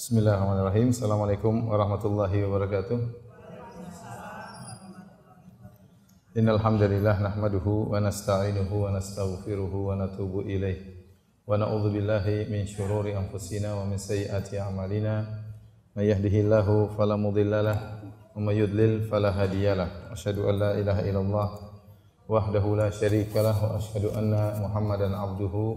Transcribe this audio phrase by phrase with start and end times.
[0.00, 0.96] Bismillahirrahmanirrahim.
[0.96, 2.98] Assalamualaikum warahmatullahi wabarakatuh.
[6.40, 11.04] Innal hamdalillah nahmaduhu wa nasta'inuhu wa nastaghfiruhu wa natubu ilaih.
[11.44, 15.20] Wa na'udzu billahi min syururi anfusina wa min sayyiati a'malina.
[15.92, 18.00] May yahdihillahu fala mudhillalah
[18.32, 20.16] wa may yudlil fala hadiyalah.
[20.16, 21.48] Asyhadu an la ilaha illallah
[22.24, 25.76] wahdahu la syarikalah wa asyhadu anna Muhammadan abduhu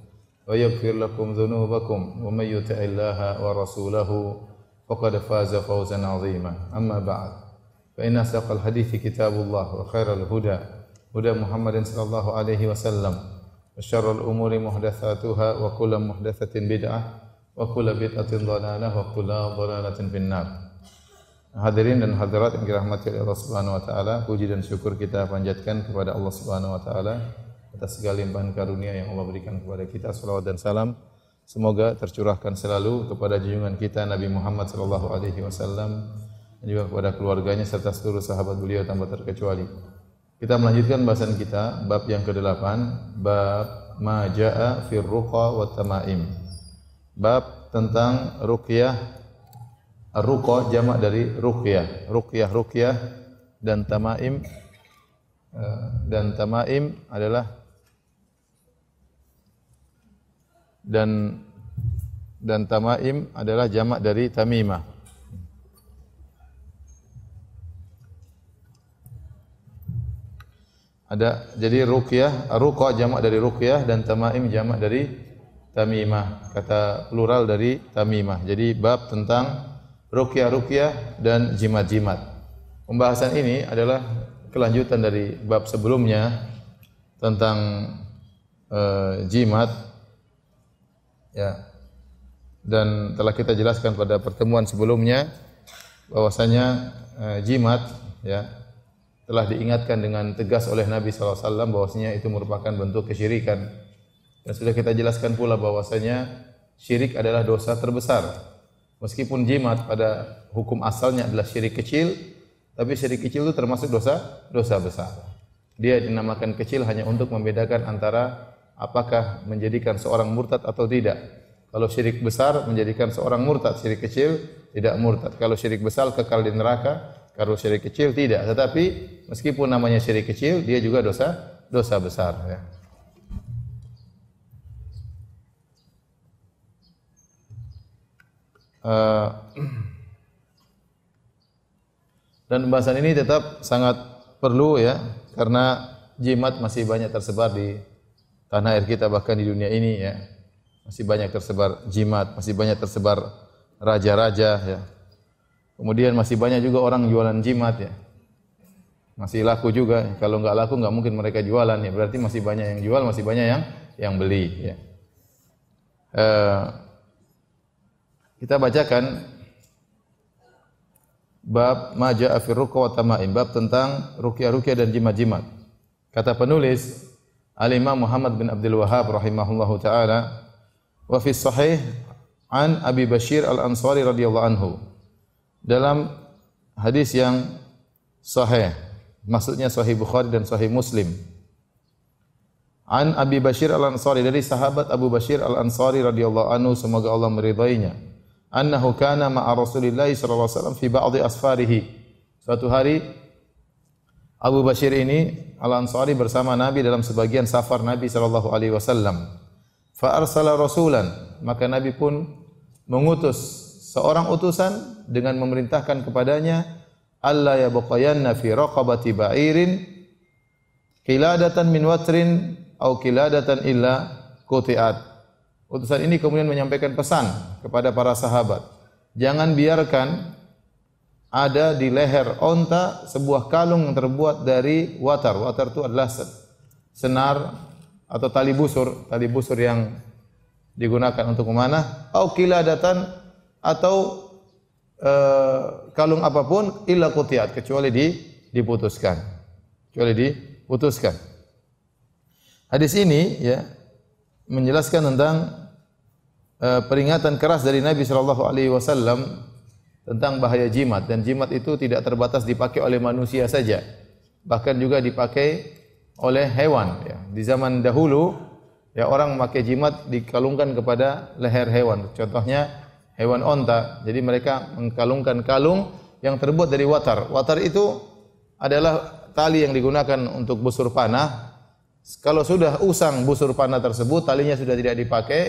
[0.51, 4.09] ويغفر لكم ذنوبكم ومن يطع الله ورسوله
[4.91, 6.75] فقد فاز فوزا عظيما.
[6.75, 7.31] أما بعد
[7.95, 10.57] فإن أصدق الحديث كتاب الله وخير الهدى
[11.15, 13.15] هدى محمد صلى الله عليه وسلم
[13.77, 17.01] وشر الأمور محدثاتها وكل محدثة بدعة
[17.55, 20.47] وكل بدعة ضلالة وكل ضلالة في النار.
[21.51, 25.83] Hadirin dan hadirat yang dirahmati oleh Allah Subhanahu wa taala, puji dan syukur kita panjatkan
[25.83, 27.27] kepada Allah Subhanahu wa taala
[27.75, 30.09] atas segala limpahan karunia yang Allah berikan kepada kita.
[30.11, 30.97] Salawat dan salam
[31.43, 36.11] semoga tercurahkan selalu kepada junjungan kita Nabi Muhammad sallallahu alaihi wasallam
[36.61, 39.65] dan juga kepada keluarganya serta seluruh sahabat beliau tanpa terkecuali.
[40.41, 42.65] Kita melanjutkan bahasan kita bab yang ke-8,
[43.21, 43.67] bab
[44.01, 46.25] ma jaa fir ruqa wa tamaim.
[47.13, 49.21] Bab tentang ruqyah
[50.11, 52.11] Ruqa jamak dari ruqyah.
[52.11, 52.95] Ruqyah ruqyah
[53.63, 54.43] dan tamaim
[56.11, 57.60] dan tamaim adalah
[60.81, 61.41] dan
[62.41, 64.81] dan tamaim adalah jamak dari tamimah.
[71.11, 75.11] Ada jadi ruqyah, ruqa jamak dari ruqyah dan tamaim jamak dari
[75.75, 76.55] tamimah.
[76.55, 78.47] Kata plural dari tamimah.
[78.47, 79.75] Jadi bab tentang
[80.07, 82.19] ruqyah-ruqyah dan jimat-jimat.
[82.87, 83.99] Pembahasan ini adalah
[84.55, 86.47] kelanjutan dari bab sebelumnya
[87.19, 87.57] tentang
[88.71, 89.90] uh, jimat
[91.35, 91.67] ya.
[92.61, 95.33] Dan telah kita jelaskan pada pertemuan sebelumnya
[96.13, 97.81] bahwasanya uh, jimat
[98.21, 98.45] ya
[99.25, 101.39] telah diingatkan dengan tegas oleh Nabi SAW
[101.71, 103.63] bahwasanya itu merupakan bentuk kesyirikan.
[104.43, 106.27] Dan sudah kita jelaskan pula bahwasanya
[106.75, 108.27] syirik adalah dosa terbesar.
[108.99, 112.11] Meskipun jimat pada hukum asalnya adalah syirik kecil,
[112.75, 115.09] tapi syirik kecil itu termasuk dosa dosa besar.
[115.79, 118.50] Dia dinamakan kecil hanya untuk membedakan antara
[118.81, 121.21] apakah menjadikan seorang murtad atau tidak.
[121.69, 124.41] Kalau syirik besar menjadikan seorang murtad, syirik kecil
[124.73, 125.37] tidak murtad.
[125.37, 128.43] Kalau syirik besar kekal di neraka, kalau syirik kecil tidak.
[128.49, 128.83] Tetapi
[129.29, 132.33] meskipun namanya syirik kecil, dia juga dosa dosa besar.
[132.49, 132.59] Ya.
[138.81, 139.29] Uh,
[142.49, 143.93] dan pembahasan ini tetap sangat
[144.41, 144.97] perlu ya
[145.37, 147.90] karena jimat masih banyak tersebar di
[148.51, 150.19] tanah air kita bahkan di dunia ini ya.
[150.83, 153.31] Masih banyak tersebar jimat masih banyak tersebar
[153.79, 154.79] raja-raja ya.
[155.79, 157.91] Kemudian masih banyak juga orang jualan jimat ya.
[159.15, 160.19] Masih laku juga.
[160.19, 161.91] Kalau nggak laku nggak mungkin mereka jualan ya.
[161.95, 163.61] Berarti masih banyak yang jual masih banyak yang
[163.97, 164.75] yang beli ya.
[166.11, 166.63] Uh,
[168.43, 169.25] kita bacakan
[171.41, 175.45] bab maja fi ruqa wa bab tentang ruqyah-ruqyah dan jimat-jimat.
[176.11, 177.10] Kata penulis
[177.55, 180.47] Al-Imam Muhammad bin Abdul Wahhab rahimahullahu taala
[181.05, 181.79] wa fi sahih
[182.49, 184.69] an Abi Bashir Al-Ansari radhiyallahu anhu.
[185.61, 186.09] Dalam
[186.75, 187.45] hadis yang
[188.23, 188.73] sahih,
[189.27, 191.11] maksudnya sahih Bukhari dan sahih Muslim.
[192.87, 198.11] An Abi Bashir Al-Ansari dari sahabat Abu Bashir Al-Ansari radhiyallahu anhu semoga Allah meridainya
[198.51, 201.79] annahu kana ma'a Rasulillah sallallahu alaihi wasallam fi ba'dhi asfarihi.
[202.43, 202.99] Suatu hari
[204.41, 209.29] Abu Bashir ini Al-Ansari bersama Nabi dalam sebagian safar Nabi sallallahu alaihi wasallam.
[209.93, 212.25] Fa arsala rasulan, maka Nabi pun
[212.89, 213.37] mengutus
[213.93, 216.65] seorang utusan dengan memerintahkan kepadanya
[217.21, 219.85] alla yabqayanna fi raqabati ba'irin
[221.05, 224.09] kiladatan min watrin au kiladatan illa
[224.49, 225.11] kutiat
[225.71, 227.31] Utusan ini kemudian menyampaikan pesan
[227.63, 228.59] kepada para sahabat.
[229.15, 230.35] Jangan biarkan
[231.31, 235.39] ada di leher onta sebuah kalung yang terbuat dari watar.
[235.39, 236.11] Watar itu adalah
[236.91, 237.55] senar
[238.11, 239.95] atau tali busur, tali busur yang
[240.75, 242.11] digunakan untuk memanah.
[242.11, 243.07] Au kiladatan
[243.63, 244.27] atau
[244.99, 248.11] uh, kalung apa pun illa qutiyat kecuali di
[248.51, 249.15] diputuskan.
[249.87, 251.15] Kecuali diputuskan.
[252.67, 253.63] Hadis ini ya
[254.51, 255.35] menjelaskan tentang
[256.59, 259.50] uh, peringatan keras dari Nabi sallallahu alaihi wasallam
[260.07, 264.01] tentang bahaya jimat dan jimat itu tidak terbatas dipakai oleh manusia saja
[264.45, 265.77] bahkan juga dipakai
[266.21, 267.17] oleh hewan ya.
[267.33, 268.37] Di zaman dahulu
[268.93, 272.09] ya orang memakai jimat dikalungkan kepada leher hewan.
[272.13, 272.69] Contohnya
[273.17, 274.01] hewan onta.
[274.05, 277.29] Jadi mereka mengkalungkan kalung yang terbuat dari watar.
[277.29, 278.01] Watar itu
[278.61, 281.49] adalah tali yang digunakan untuk busur panah.
[282.21, 285.41] Kalau sudah usang busur panah tersebut, talinya sudah tidak dipakai,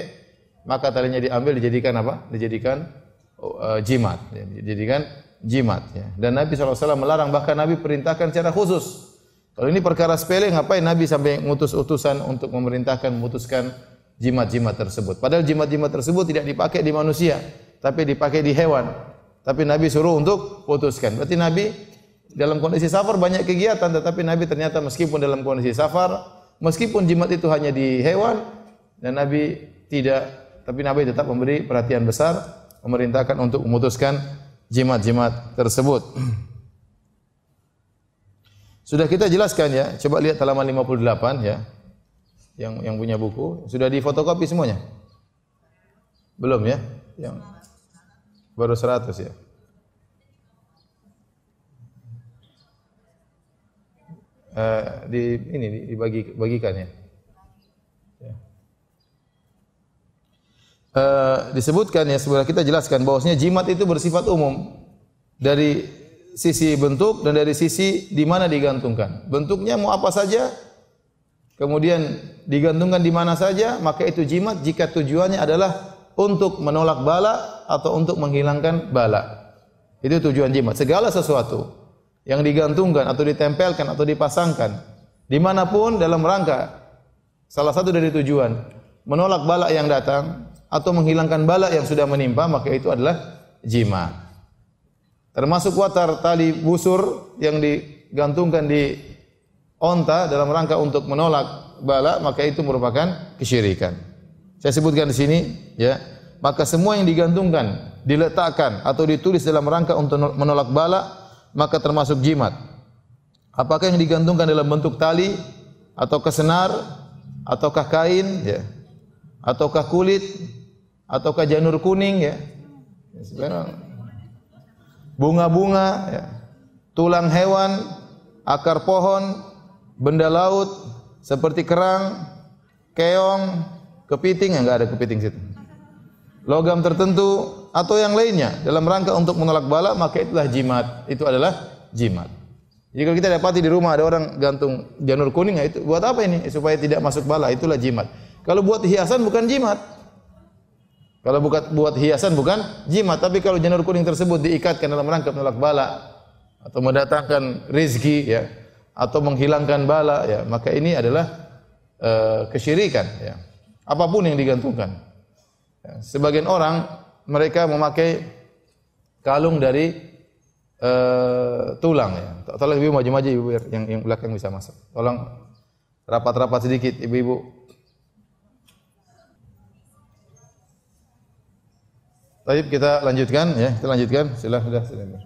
[0.69, 2.29] maka talinya diambil dijadikan apa?
[2.29, 2.85] Dijadikan
[3.43, 4.23] uh, jimat.
[4.31, 5.03] Ya, dijadikan
[5.43, 5.83] jimat.
[5.93, 6.07] Ya.
[6.15, 9.13] Dan Nabi SAW melarang, bahkan Nabi perintahkan secara khusus.
[9.53, 13.69] Kalau ini perkara sepele, ngapain Nabi sampai mengutus utusan untuk memerintahkan, memutuskan
[14.17, 15.21] jimat-jimat tersebut.
[15.21, 17.37] Padahal jimat-jimat tersebut tidak dipakai di manusia,
[17.85, 18.89] tapi dipakai di hewan.
[19.43, 21.19] Tapi Nabi suruh untuk putuskan.
[21.19, 21.69] Berarti Nabi
[22.33, 26.17] dalam kondisi safar banyak kegiatan, tetapi Nabi ternyata meskipun dalam kondisi safar,
[26.63, 28.41] meskipun jimat itu hanya di hewan,
[29.03, 29.59] dan Nabi
[29.91, 30.25] tidak,
[30.65, 34.19] tapi Nabi tetap memberi perhatian besar, memerintahkan untuk memutuskan
[34.69, 36.03] jimat-jimat tersebut.
[38.83, 41.65] Sudah kita jelaskan ya, coba lihat halaman 58 ya.
[42.61, 44.77] Yang yang punya buku, sudah difotokopi semuanya?
[46.37, 46.77] Belum ya?
[47.17, 47.41] Yang
[48.53, 49.33] baru 100 ya.
[54.53, 56.89] Uh, di ini dibagi bagikan ya.
[60.97, 64.85] Uh, disebutkan ya sebenarnya kita jelaskan bahwasanya jimat itu bersifat umum
[65.37, 65.85] dari
[66.33, 69.29] sisi bentuk dan dari sisi di mana digantungkan.
[69.29, 70.49] Bentuknya mau apa saja,
[71.61, 72.01] kemudian
[72.49, 78.17] digantungkan di mana saja, maka itu jimat jika tujuannya adalah untuk menolak bala atau untuk
[78.21, 79.53] menghilangkan bala.
[80.01, 80.75] Itu tujuan jimat.
[80.75, 81.83] Segala sesuatu
[82.27, 84.71] yang digantungkan atau ditempelkan atau dipasangkan
[85.27, 86.71] di mana pun dalam rangka
[87.51, 88.55] salah satu dari tujuan
[89.03, 94.09] menolak bala yang datang atau menghilangkan bala yang sudah menimpa maka itu adalah jima.
[95.37, 98.97] Termasuk watar tali busur yang digantungkan di
[99.77, 103.93] onta dalam rangka untuk menolak bala maka itu merupakan kesyirikan.
[104.65, 105.39] Saya sebutkan di sini
[105.77, 106.01] ya,
[106.41, 111.01] maka semua yang digantungkan, diletakkan atau ditulis dalam rangka untuk menolak bala
[111.53, 112.57] maka termasuk jimat.
[113.53, 115.37] Apakah yang digantungkan dalam bentuk tali
[115.93, 116.73] atau kesenar
[117.45, 118.65] ataukah kain ya
[119.45, 120.23] ataukah kulit
[121.13, 122.35] ataukah janur kuning ya.
[125.21, 126.25] Bunga-bunga ya.
[126.97, 127.85] Tulang hewan,
[128.49, 129.45] akar pohon,
[130.01, 130.69] benda laut
[131.21, 132.25] seperti kerang,
[132.97, 133.65] keong,
[134.09, 135.41] kepiting, enggak ada kepiting situ.
[136.49, 141.07] Logam tertentu atau yang lainnya dalam rangka untuk menolak bala maka itulah jimat.
[141.07, 142.29] Itu adalah jimat.
[142.93, 146.45] Jika kita dapati di rumah ada orang gantung janur kuning, ya itu buat apa ini?
[146.53, 148.05] Supaya tidak masuk bala, itulah jimat.
[148.45, 149.81] Kalau buat hiasan bukan jimat.
[151.23, 152.59] Kalau bukan buat hiasan bukan
[152.91, 155.87] jimat, tapi kalau janur kuning tersebut diikatkan dalam rangka menolak bala
[156.59, 158.51] atau mendatangkan rizki ya
[158.91, 161.31] atau menghilangkan bala ya, maka ini adalah
[162.03, 163.35] uh, kesyirikan ya.
[163.87, 164.99] Apa pun yang digantungkan.
[165.87, 166.91] Ya, sebagian orang
[167.31, 168.27] mereka memakai
[169.23, 169.95] kalung dari
[170.83, 172.31] uh, tulang ya.
[172.59, 174.75] Tolong ibu maju-maju ibu yang yang belakang bisa masuk.
[174.91, 175.23] Tolong
[176.03, 177.62] rapat-rapat sedikit ibu-ibu
[182.43, 184.25] Baik, kita lanjutkan ya, kita lanjutkan.
[184.35, 185.23] Silakan sudah.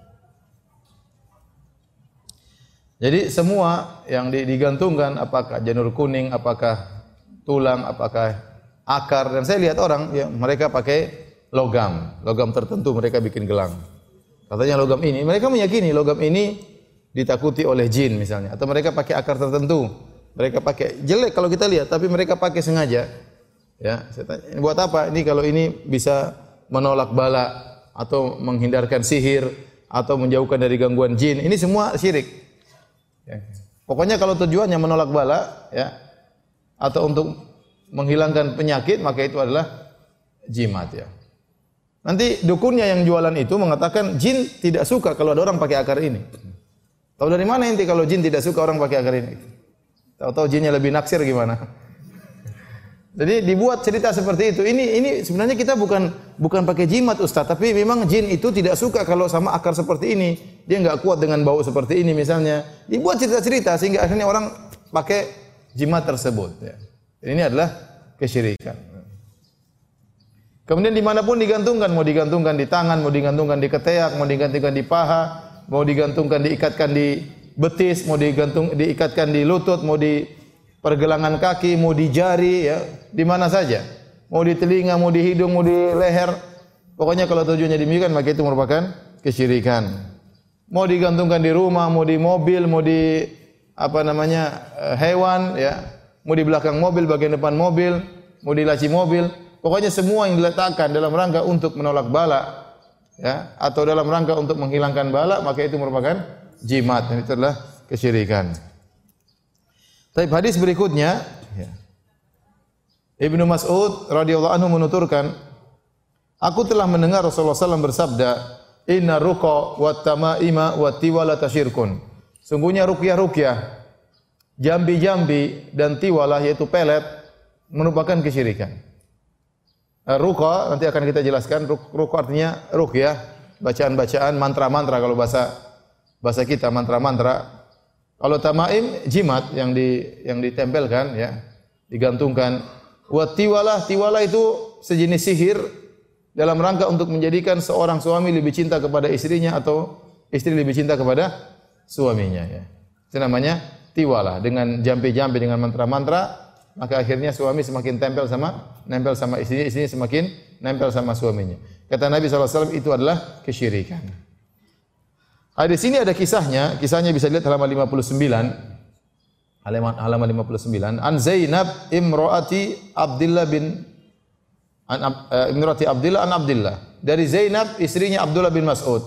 [2.96, 7.04] Jadi semua yang digantungkan apakah janur kuning, apakah
[7.44, 8.36] tulang, apakah
[8.88, 11.12] akar dan saya lihat orang ya mereka pakai
[11.52, 13.76] logam, logam tertentu mereka bikin gelang.
[14.48, 16.56] Katanya logam ini, mereka meyakini logam ini
[17.16, 19.88] ditakuti oleh jin misalnya atau mereka pakai akar tertentu.
[20.36, 23.08] Mereka pakai jelek kalau kita lihat tapi mereka pakai sengaja.
[23.76, 25.12] Ya, saya tanya, buat apa?
[25.12, 26.32] Ini kalau ini bisa
[26.72, 29.48] menolak bala atau menghindarkan sihir
[29.86, 31.40] atau menjauhkan dari gangguan jin.
[31.40, 32.26] Ini semua syirik.
[33.24, 33.42] Ya.
[33.86, 35.94] Pokoknya kalau tujuannya menolak bala ya
[36.76, 37.26] atau untuk
[37.94, 39.94] menghilangkan penyakit maka itu adalah
[40.50, 41.06] jimat ya.
[42.06, 46.22] Nanti dukunnya yang jualan itu mengatakan jin tidak suka kalau ada orang pakai akar ini.
[47.16, 49.34] Tahu dari mana inti kalau jin tidak suka orang pakai akar ini?
[50.20, 51.85] Tahu-tahu jinnya lebih naksir gimana?
[53.16, 54.60] Jadi dibuat cerita seperti itu.
[54.60, 59.08] Ini ini sebenarnya kita bukan bukan pakai jimat Ustaz, tapi memang jin itu tidak suka
[59.08, 60.36] kalau sama akar seperti ini.
[60.68, 62.68] Dia nggak kuat dengan bau seperti ini misalnya.
[62.84, 64.52] Dibuat cerita-cerita sehingga akhirnya orang
[64.92, 65.32] pakai
[65.72, 66.76] jimat tersebut ya.
[67.24, 67.72] Ini adalah
[68.20, 68.76] kesyirikan.
[70.68, 74.74] Kemudian di mana pun digantungkan, mau digantungkan di tangan, mau digantungkan di ketiak, mau digantungkan
[74.76, 75.22] di paha,
[75.72, 77.22] mau digantungkan diikatkan di
[77.56, 80.35] betis, mau digantung diikatkan di lutut, mau di
[80.86, 82.78] pergelangan kaki, mau di jari, ya,
[83.10, 83.82] di mana saja.
[84.30, 86.30] Mau di telinga, mau di hidung, mau di leher.
[86.94, 88.94] Pokoknya kalau tujuannya demikian maka itu merupakan
[89.26, 89.90] kesyirikan.
[90.70, 93.26] Mau digantungkan di rumah, mau di mobil, mau di
[93.74, 95.82] apa namanya eh, hewan, ya,
[96.22, 97.98] mau di belakang mobil, bagian depan mobil,
[98.46, 99.26] mau di laci mobil,
[99.66, 102.70] Pokoknya semua yang diletakkan dalam rangka untuk menolak bala
[103.18, 106.22] ya atau dalam rangka untuk menghilangkan bala maka itu merupakan
[106.62, 107.54] jimat dan itu adalah
[107.90, 108.54] kesyirikan.
[110.16, 111.20] Tapi hadis berikutnya
[111.52, 111.68] ya.
[113.20, 115.36] Ibnu Mas'ud radhiyallahu anhu menuturkan
[116.40, 118.30] Aku telah mendengar Rasulullah SAW bersabda
[118.88, 122.00] Inna ruqa wa tamaima wa tiwala tasyirkun
[122.40, 123.84] Sungguhnya rukyah-rukyah
[124.56, 127.04] Jambi-jambi dan tiwalah yaitu pelet
[127.68, 128.72] merupakan kesyirikan.
[130.06, 133.14] Eh, ruqa nanti akan kita jelaskan ruqa artinya ruqyah
[133.60, 135.52] bacaan-bacaan mantra-mantra kalau bahasa
[136.24, 137.55] bahasa kita mantra-mantra
[138.16, 141.40] kalau tamaim jimat yang di yang ditempelkan ya
[141.92, 142.64] digantungkan
[143.12, 144.42] wa tiwalah tiwalah itu
[144.82, 145.58] sejenis sihir
[146.36, 151.32] dalam rangka untuk menjadikan seorang suami lebih cinta kepada istrinya atau istri lebih cinta kepada
[151.88, 152.62] suaminya ya
[153.08, 153.62] itu namanya
[153.96, 156.46] tiwalah dengan jampi-jampi dengan mantra-mantra
[156.76, 160.28] maka akhirnya suami semakin tempel sama nempel sama istrinya, istrinya semakin
[160.60, 161.56] nempel sama suaminya.
[161.88, 164.04] Kata Nabi SAW itu adalah kesyirikan.
[165.56, 169.64] Di sini ada kisahnya, kisahnya bisa dilihat halaman 59.
[169.64, 171.00] Halaman halaman 59.
[171.00, 173.80] An Zainab imroati Abdullah bin
[174.86, 177.00] an uh, imroati Abdullah an Abdullah.
[177.00, 179.00] Dari Zainab istrinya Abdullah bin Mas'ud.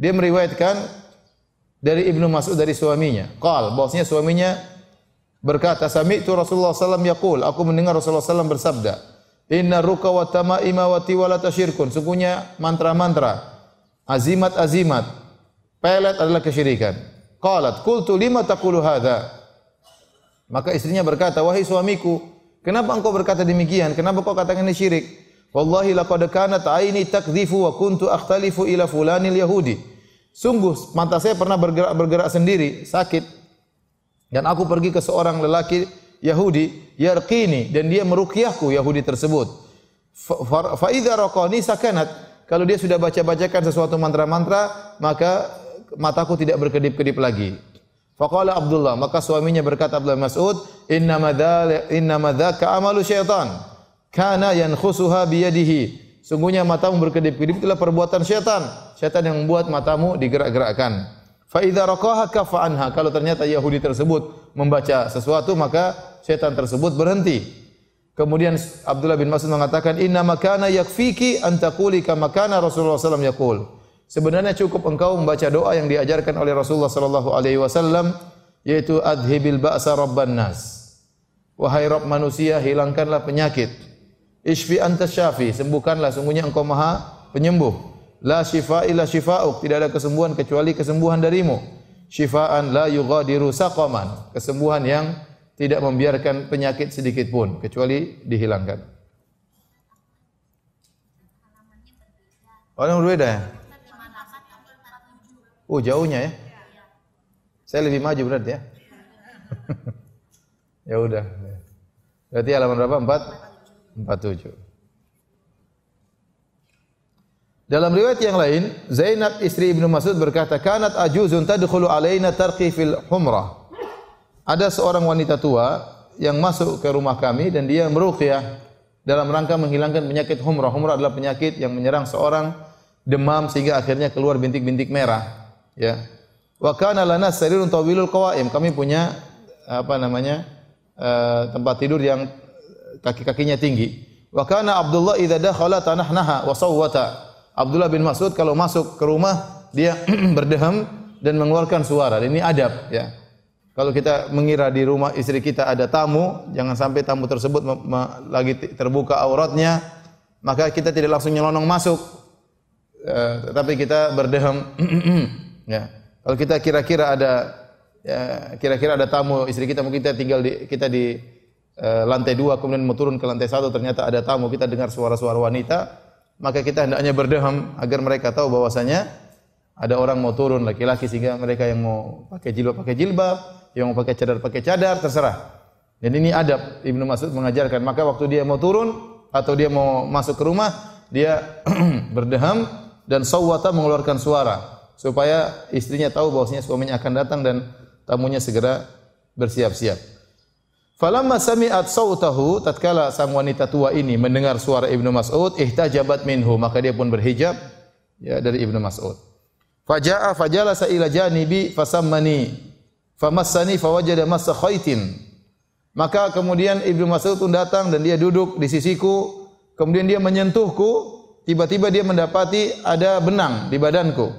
[0.00, 1.04] Dia meriwayatkan
[1.84, 3.28] dari Ibnu Mas'ud dari suaminya.
[3.36, 4.56] Qal, bahwasanya suaminya
[5.44, 8.96] berkata sami'tu Rasulullah sallallahu yaqul aku mendengar Rasulullah sallallahu bersabda
[9.52, 13.60] inna ruka wa tamaima wa tiwala tasyirkun sungguhnya mantra-mantra
[14.08, 15.04] azimat-azimat
[15.84, 16.96] pelet adalah kesyirikan.
[17.44, 19.44] Qalat qultu lima taqulu hadza
[20.48, 22.24] maka istrinya berkata wahai suamiku
[22.64, 23.92] kenapa engkau berkata demikian?
[23.92, 25.04] Kenapa kau katakan ini syirik?
[25.52, 29.76] Wallahi laqad kanat aini takdhifu wa kuntu akhtalifu ila fulanil yahudi.
[30.34, 33.22] Sungguh mata saya pernah bergerak-bergerak sendiri sakit.
[34.34, 35.86] Dan aku pergi ke seorang lelaki
[36.18, 39.46] Yahudi, yarqini dan dia meruqyahku Yahudi tersebut.
[40.50, 42.08] Fa idza raqani sakanat.
[42.50, 45.63] Kalau dia sudah baca-bacakan sesuatu mantra-mantra, maka
[45.96, 47.58] mataku tidak berkedip-kedip lagi.
[48.14, 50.54] Faqala Abdullah, maka suaminya berkata Abdullah Mas'ud,
[50.86, 53.50] "Inna madza inna madzaka amalu syaitan."
[54.14, 56.04] Kana yankhusuha biyadihi.
[56.22, 58.62] Sungguhnya matamu berkedip-kedip itulah perbuatan syaitan.
[58.94, 61.10] Syaitan yang membuat matamu digerak-gerakkan.
[61.50, 62.94] Fa idza raqaha kafa anha.
[62.94, 67.42] Kalau ternyata Yahudi tersebut membaca sesuatu maka setan tersebut berhenti.
[68.14, 68.54] Kemudian
[68.86, 73.83] Abdullah bin Mas'ud mengatakan inna makana yakfiki an taquli kama kana Rasulullah sallallahu alaihi wasallam
[74.14, 78.14] Sebenarnya cukup engkau membaca doa yang diajarkan oleh Rasulullah sallallahu alaihi wasallam
[78.62, 80.86] yaitu adhibil ba'sa rabban nas.
[81.58, 83.74] Wahai Rabb manusia, hilangkanlah penyakit.
[84.46, 87.74] Ishfi anta syafi, sembuhkanlah sungguhnya engkau Maha penyembuh.
[88.22, 89.66] La shifa illa shifa'uk.
[89.66, 91.58] Tidak ada kesembuhan kecuali kesembuhan darimu.
[92.06, 94.30] Shifaan la yughadiru saqaman.
[94.30, 95.10] Kesembuhan yang
[95.58, 98.78] tidak membiarkan penyakit sedikit pun kecuali dihilangkan.
[102.78, 103.63] Yang berbeda ya?
[105.64, 106.30] Oh, jauhnya ya?
[107.64, 108.60] Saya lebih maju berarti ya?
[110.90, 111.24] ya udah.
[112.28, 112.96] Berarti halaman berapa?
[113.00, 113.54] 4
[114.04, 114.52] 47.
[117.64, 123.00] Dalam riwayat yang lain, Zainab istri Ibnu Mas'ud berkata, "Kanat ajuzun tadkhulu alaina tarqi fil
[123.08, 123.72] humrah."
[124.44, 125.80] Ada seorang wanita tua
[126.20, 128.60] yang masuk ke rumah kami dan dia meruqyah
[129.00, 130.68] dalam rangka menghilangkan penyakit humrah.
[130.68, 132.52] Humrah adalah penyakit yang menyerang seorang
[133.08, 135.43] demam sehingga akhirnya keluar bintik-bintik merah,
[135.78, 136.02] ya.
[136.58, 138.48] Wa kana lana sarirun tawilul qawaim.
[138.48, 139.14] Kami punya
[139.68, 140.46] apa namanya?
[140.94, 142.30] Uh, tempat tidur yang
[143.02, 144.06] kaki-kakinya tinggi.
[144.30, 147.34] Wa kana Abdullah idza dakhala tanahnaha wa sawwata.
[147.54, 149.94] Abdullah bin Mas'ud kalau masuk ke rumah dia
[150.38, 150.86] berdeham
[151.22, 152.18] dan mengeluarkan suara.
[152.22, 153.14] Ini adab ya.
[153.74, 157.58] Kalau kita mengira di rumah istri kita ada tamu, jangan sampai tamu tersebut
[158.30, 159.82] lagi terbuka auratnya,
[160.46, 161.98] maka kita tidak langsung nyelonong masuk.
[163.04, 164.62] Uh, tetapi kita berdeham
[165.68, 165.90] ya.
[166.24, 167.32] Kalau kita kira-kira ada
[168.00, 168.20] ya,
[168.56, 171.20] kira-kira ada tamu istri kita mungkin kita tinggal di kita di
[171.80, 175.36] uh, lantai dua kemudian mau turun ke lantai satu ternyata ada tamu kita dengar suara-suara
[175.36, 176.04] wanita
[176.40, 179.06] maka kita hendaknya berdeham agar mereka tahu bahwasanya
[179.74, 183.36] ada orang mau turun laki-laki sehingga mereka yang mau pakai jilbab pakai jilbab,
[183.74, 185.36] yang mau pakai cadar pakai cadar, terserah.
[185.98, 187.80] Dan ini adab Ibnu Mas'ud mengajarkan.
[187.82, 191.62] Maka waktu dia mau turun, atau dia mau masuk ke rumah, dia
[192.16, 192.70] berdeham
[193.10, 197.56] dan sawwata mengeluarkan suara supaya istrinya tahu bahwasanya suaminya akan datang dan
[198.06, 198.86] tamunya segera
[199.34, 199.98] bersiap-siap.
[200.94, 206.78] Falamma sami'at sautahu tatkala sang wanita tua ini mendengar suara Ibnu Mas'ud ihtajabat minhu maka
[206.78, 207.58] dia pun berhijab
[208.22, 209.18] ya dari Ibnu Mas'ud.
[209.84, 212.54] Faja'a fajalasa ila janibi fasammani
[213.18, 215.18] famassani fawajada massa khaitin.
[215.94, 219.46] Maka kemudian Ibnu Mas'ud pun datang dan dia duduk di sisiku,
[219.78, 220.90] kemudian dia menyentuhku,
[221.46, 224.34] tiba-tiba dia mendapati ada benang di badanku.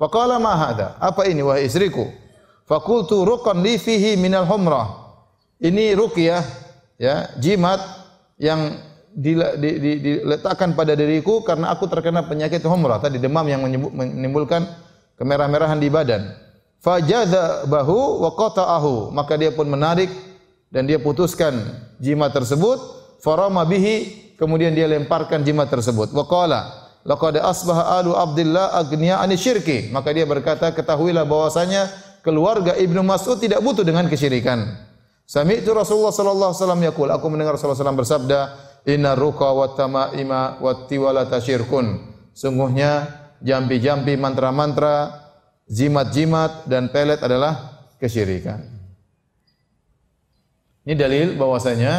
[0.00, 0.96] Faqala ma hadha?
[0.96, 2.08] Apa ini wahai istriku?
[2.64, 5.12] Fakultu ruqan li fihi minal humrah.
[5.60, 6.40] Ini ruqyah
[6.96, 7.84] ya, jimat
[8.40, 8.80] yang
[9.12, 13.60] diletakkan pada diriku karena aku terkena penyakit humrah tadi demam yang
[13.92, 14.64] menimbulkan
[15.20, 16.32] kemerah-merahan di badan.
[16.80, 20.08] Fajadha bahu wa qata'ahu, maka dia pun menarik
[20.72, 21.60] dan dia putuskan
[22.00, 22.80] jimat tersebut,
[23.20, 26.08] farama bihi, kemudian dia lemparkan jimat tersebut.
[26.16, 29.88] Wa qala laqad asbaha alu Abdullah agniya ani syirki.
[29.92, 31.88] Maka dia berkata, ketahuilah bahwasanya
[32.20, 34.76] keluarga Ibnu Mas'ud tidak butuh dengan kesyirikan.
[35.24, 38.40] Sami'tu Rasulullah sallallahu alaihi wasallam yaqul, aku mendengar Rasulullah sallallahu bersabda,
[38.90, 41.86] "Inna ruqa wa tamaima wa tiwala tasyirkun."
[42.34, 43.06] Sungguhnya
[43.38, 45.22] jampi-jampi mantra-mantra,
[45.70, 48.58] jimat-jimat dan pelet adalah kesyirikan.
[50.82, 51.94] Ini dalil bahwasanya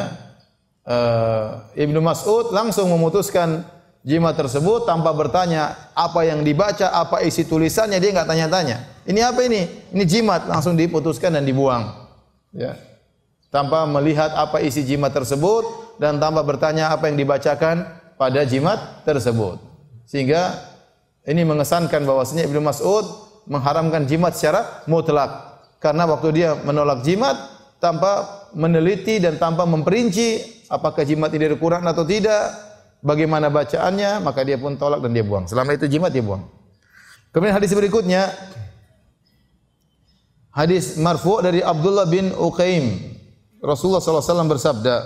[0.84, 3.63] uh, Ibnu Mas'ud langsung memutuskan
[4.01, 8.77] jimat tersebut tanpa bertanya apa yang dibaca, apa isi tulisannya, dia nggak tanya-tanya.
[9.05, 9.62] Ini apa ini?
[9.93, 12.10] Ini jimat, langsung diputuskan dan dibuang.
[12.53, 12.77] Ya.
[13.51, 17.84] Tanpa melihat apa isi jimat tersebut dan tanpa bertanya apa yang dibacakan
[18.15, 19.60] pada jimat tersebut.
[20.08, 20.55] Sehingga
[21.27, 23.05] ini mengesankan bahwasanya Ibnu Mas'ud
[23.50, 25.62] mengharamkan jimat secara mutlak.
[25.81, 27.36] Karena waktu dia menolak jimat
[27.81, 32.70] tanpa meneliti dan tanpa memperinci apakah jimat ini Quran atau tidak,
[33.01, 35.50] bagaimana bacaannya, maka dia pun tolak dan dia buang.
[35.50, 36.46] Selama itu jimat dia buang.
[37.34, 38.31] Kemudian hadis berikutnya
[40.53, 43.17] hadis marfu dari Abdullah bin Uqaim.
[43.62, 45.06] Rasulullah SAW bersabda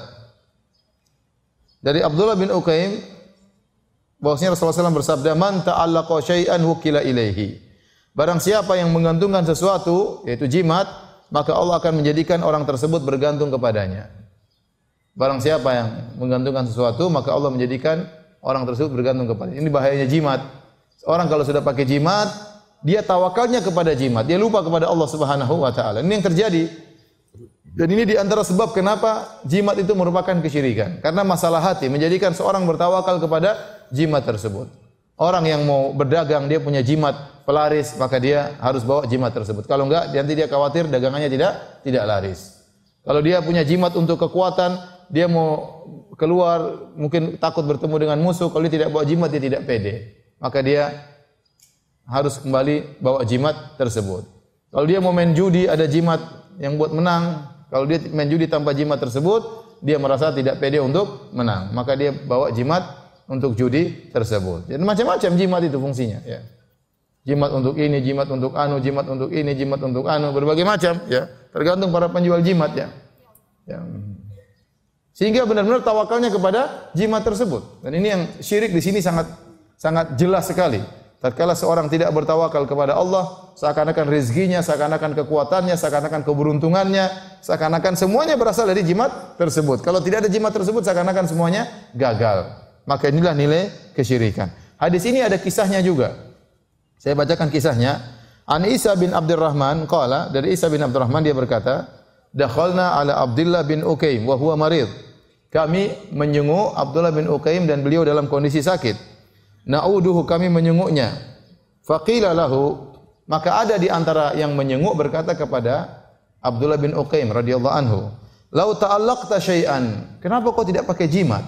[1.83, 3.03] dari Abdullah bin Uqaim
[4.17, 7.61] bahwasanya Rasulullah SAW bersabda man ta'allaqa syai'an wukila ilaihi.
[8.15, 10.87] Barang siapa yang menggantungkan sesuatu yaitu jimat,
[11.29, 14.24] maka Allah akan menjadikan orang tersebut bergantung kepadanya.
[15.15, 15.87] Barang siapa yang
[16.19, 18.03] menggantungkan sesuatu, maka Allah menjadikan
[18.43, 19.55] orang tersebut bergantung kepada.
[19.55, 20.43] Ini bahayanya jimat.
[21.07, 22.27] Orang kalau sudah pakai jimat,
[22.83, 24.27] dia tawakalnya kepada jimat.
[24.27, 26.03] Dia lupa kepada Allah Subhanahu wa taala.
[26.03, 26.63] Ini yang terjadi.
[27.75, 30.99] Dan ini di antara sebab kenapa jimat itu merupakan kesyirikan.
[30.99, 33.55] Karena masalah hati menjadikan seorang bertawakal kepada
[33.95, 34.67] jimat tersebut.
[35.15, 37.15] Orang yang mau berdagang dia punya jimat
[37.47, 39.63] pelaris, maka dia harus bawa jimat tersebut.
[39.63, 42.63] Kalau enggak, nanti dia khawatir dagangannya tidak tidak laris.
[43.03, 45.83] Kalau dia punya jimat untuk kekuatan, dia mau
[46.15, 50.15] keluar mungkin takut bertemu dengan musuh kalau dia tidak bawa jimat dia tidak pede.
[50.39, 50.91] Maka dia
[52.05, 54.27] harus kembali bawa jimat tersebut.
[54.71, 56.19] Kalau dia mau main judi ada jimat
[56.59, 57.51] yang buat menang.
[57.71, 59.41] Kalau dia main judi tanpa jimat tersebut
[59.83, 61.71] dia merasa tidak pede untuk menang.
[61.75, 62.83] Maka dia bawa jimat
[63.25, 64.69] untuk judi tersebut.
[64.69, 66.41] Jadi macam-macam jimat itu fungsinya ya.
[67.25, 71.25] Jimat untuk ini jimat untuk anu jimat untuk ini jimat untuk anu berbagai macam ya.
[71.49, 72.87] Tergantung para penjual jimat ya.
[73.65, 73.81] Ya
[75.15, 77.79] sehingga benar-benar tawakalnya kepada jimat tersebut.
[77.79, 79.31] Dan ini yang syirik di sini sangat
[79.79, 80.83] sangat jelas sekali.
[81.23, 87.07] Tatkala seorang tidak bertawakal kepada Allah, seakan-akan rezekinya, seakan-akan kekuatannya, seakan-akan keberuntungannya,
[87.39, 89.81] seakan-akan semuanya berasal dari jimat tersebut.
[89.81, 92.51] Kalau tidak ada jimat tersebut, seakan-akan semuanya gagal.
[92.83, 94.51] Maka inilah nilai kesyirikan.
[94.75, 96.13] Hadis ini ada kisahnya juga.
[96.99, 98.03] Saya bacakan kisahnya.
[98.45, 101.89] An Isa bin Abdurrahman qala dari Isa bin Abdurrahman dia berkata,
[102.29, 105.04] "Dakhalna ala Abdullah bin Ukaim wa huwa marid."
[105.55, 108.99] Kami menyenguk Abdullah bin Uqaim dan beliau dalam kondisi sakit.
[109.71, 111.15] Na'uduhu kami menyenguknya.
[111.79, 112.91] Faqila lahu
[113.23, 116.03] maka ada di antara yang menyenguk berkata kepada
[116.43, 118.11] Abdullah bin Uqaim radhiyallahu anhu,
[118.51, 121.47] "Lau ta'allaqta syai'an, kenapa kau tidak pakai jimat?"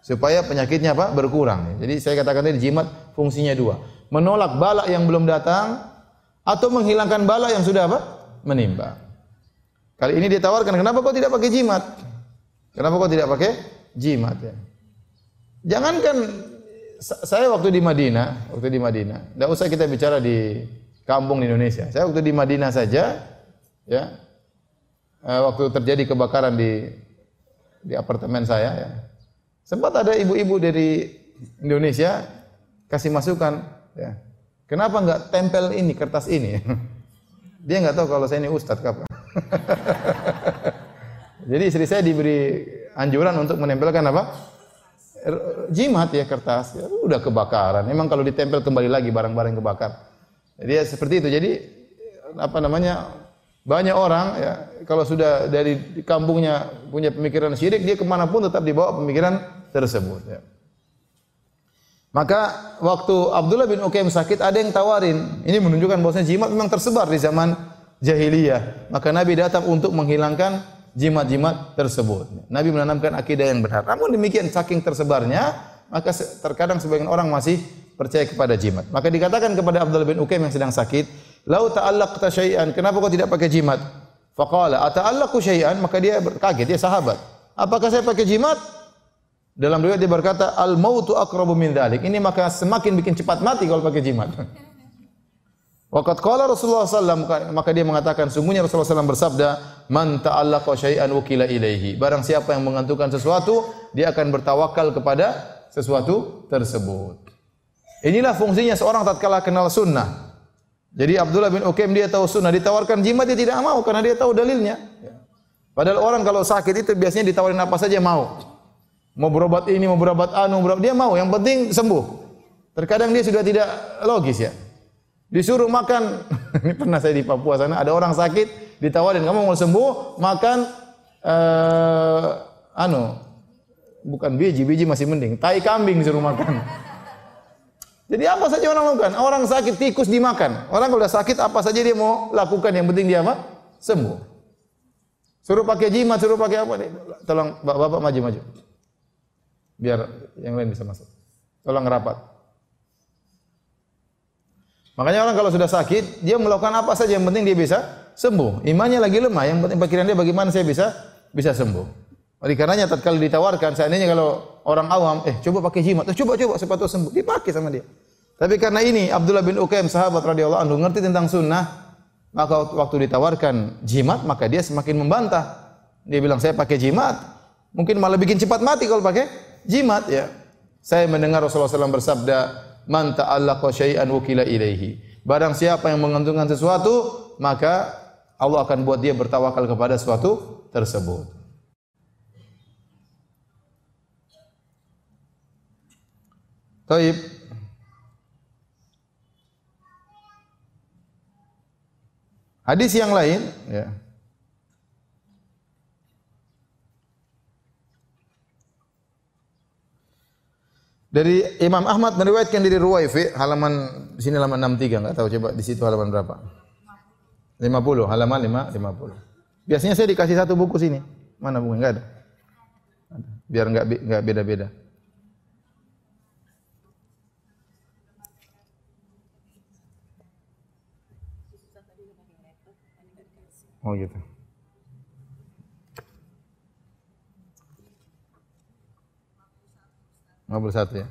[0.00, 1.12] Supaya penyakitnya apa?
[1.12, 1.76] berkurang.
[1.76, 3.78] Jadi saya katakan tadi jimat fungsinya dua.
[4.08, 5.78] Menolak bala yang belum datang
[6.42, 7.98] atau menghilangkan bala yang sudah apa?
[8.48, 8.96] menimba.
[10.00, 12.11] Kali ini ditawarkan, "Kenapa kau tidak pakai jimat?"
[12.72, 13.52] Kenapa kau tidak pakai
[13.92, 14.54] jimat ya?
[15.62, 16.16] Jangankan
[17.02, 20.62] saya waktu di Madinah, waktu di Madinah, tidak usah kita bicara di
[21.02, 21.90] kampung di Indonesia.
[21.90, 23.20] Saya waktu di Madinah saja,
[23.84, 24.02] ya,
[25.26, 26.88] eh, waktu terjadi kebakaran di
[27.82, 28.90] di apartemen saya, ya,
[29.66, 31.10] sempat ada ibu-ibu dari
[31.58, 32.22] Indonesia
[32.86, 33.66] kasih masukan,
[33.98, 34.14] ya,
[34.70, 36.62] kenapa nggak tempel ini kertas ini?
[37.66, 39.06] Dia nggak tahu kalau saya ini ustadz kapan.
[41.52, 42.64] Jadi istri saya diberi
[42.96, 44.22] anjuran untuk menempelkan apa?
[45.68, 46.80] Jimat ya kertas.
[46.80, 47.84] Ya, udah kebakaran.
[47.84, 49.92] Memang kalau ditempel kembali lagi barang-barang kebakar.
[50.56, 51.28] Jadi ya seperti itu.
[51.28, 51.50] Jadi
[52.40, 53.20] apa namanya?
[53.62, 58.66] Banyak orang ya kalau sudah dari kampungnya punya pemikiran syirik dia ke mana pun tetap
[58.66, 59.38] dibawa pemikiran
[59.70, 60.26] tersebut.
[60.26, 60.42] Ya.
[62.10, 65.46] Maka waktu Abdullah bin Ukaim sakit ada yang tawarin.
[65.46, 67.54] Ini menunjukkan bahwasanya jimat memang tersebar di zaman
[68.02, 68.90] jahiliyah.
[68.90, 72.28] Maka Nabi datang untuk menghilangkan jimat-jimat tersebut.
[72.52, 73.84] Nabi menanamkan akidah yang benar.
[73.84, 75.56] Namun demikian saking tersebarnya,
[75.88, 77.60] maka terkadang sebagian orang masih
[77.96, 78.88] percaya kepada jimat.
[78.88, 81.08] Maka dikatakan kepada Abdullah bin Ukaim yang sedang sakit,
[81.48, 83.80] "Lau ta'allaqta syai'an, kenapa kau tidak pakai jimat?"
[84.32, 87.20] Faqala, "Ata'allaqu syai'an?" Maka dia kaget, dia sahabat.
[87.52, 88.56] Apakah saya pakai jimat?
[89.52, 93.68] Dalam riwayat dia berkata, "Al mautu aqrabu min dzalik." Ini maka semakin bikin cepat mati
[93.68, 94.32] kalau pakai jimat.
[95.92, 99.48] Waqat qala Rasulullah SAW, maka dia mengatakan, sungguhnya Rasulullah SAW bersabda,
[99.92, 102.00] Man ta'allaqa syai'an wukila ilaihi.
[102.00, 105.36] Barang siapa yang mengantukkan sesuatu, dia akan bertawakal kepada
[105.68, 107.20] sesuatu tersebut.
[108.08, 110.32] Inilah fungsinya seorang tatkala kenal sunnah.
[110.96, 114.32] Jadi Abdullah bin Ukaim dia tahu sunnah, ditawarkan jimat dia tidak mau karena dia tahu
[114.32, 114.80] dalilnya.
[115.76, 118.40] Padahal orang kalau sakit itu biasanya ditawarin apa saja mau.
[119.12, 122.04] Mau berobat ini, mau berobat anu, berobat dia mau, yang penting sembuh.
[122.72, 123.68] Terkadang dia sudah tidak
[124.08, 124.52] logis ya.
[125.32, 126.28] Disuruh makan,
[126.68, 130.58] ini pernah saya di Papua sana, ada orang sakit, ditawarin, kamu mau sembuh, makan
[131.24, 132.28] uh,
[132.76, 133.16] anu,
[134.04, 136.60] bukan biji, biji masih mending, tai kambing disuruh makan.
[138.12, 139.12] Jadi apa saja orang lakukan?
[139.16, 140.68] Orang sakit tikus dimakan.
[140.68, 143.40] Orang kalau sudah sakit apa saja dia mau lakukan, yang penting dia apa?
[143.80, 144.20] Sembuh.
[145.40, 146.76] Suruh pakai jimat, suruh pakai apa?
[147.24, 148.40] Tolong bapak maju maju.
[149.80, 150.12] Biar
[150.44, 151.08] yang lain bisa masuk.
[151.64, 152.31] Tolong rapat.
[155.02, 157.82] Makanya orang kalau sudah sakit, dia melakukan apa saja yang penting dia bisa
[158.14, 158.62] sembuh.
[158.62, 160.94] Imannya lagi lemah, yang penting pikiran dia bagaimana saya bisa
[161.34, 161.82] bisa sembuh.
[162.38, 166.54] Oleh karenanya tatkala ditawarkan, seandainya kalau orang awam, eh coba pakai jimat, eh, coba coba
[166.54, 167.82] sepatu sembuh, dipakai sama dia.
[168.38, 171.98] Tapi karena ini Abdullah bin Ukaim sahabat radhiyallahu anhu ngerti tentang sunnah,
[172.30, 175.74] maka waktu ditawarkan jimat, maka dia semakin membantah.
[176.06, 177.18] Dia bilang saya pakai jimat,
[177.74, 179.26] mungkin malah bikin cepat mati kalau pakai
[179.66, 180.30] jimat ya.
[180.82, 182.38] Saya mendengar Rasulullah SAW bersabda,
[182.90, 185.22] man ta'allaqa syai'an wukila ilaihi.
[185.22, 187.94] Barang siapa yang mengantungkan sesuatu, maka
[188.38, 191.30] Allah akan buat dia bertawakal kepada sesuatu tersebut.
[196.90, 197.16] Taib.
[202.62, 204.01] Hadis yang lain, ya.
[211.12, 213.72] Dari Imam Ahmad meriwayatkan dari Ruwaifi halaman
[214.16, 216.40] di sini halaman 63 enggak tahu coba di situ halaman berapa?
[217.60, 218.40] 50 halaman
[218.72, 219.68] 5 50.
[219.68, 221.04] Biasanya saya dikasih satu buku sini.
[221.36, 221.76] Mana buku?
[221.76, 222.02] Enggak ada.
[223.44, 224.66] Biar enggak enggak beda-beda.
[233.84, 234.31] Oh gitu.
[240.52, 241.06] 51 ya.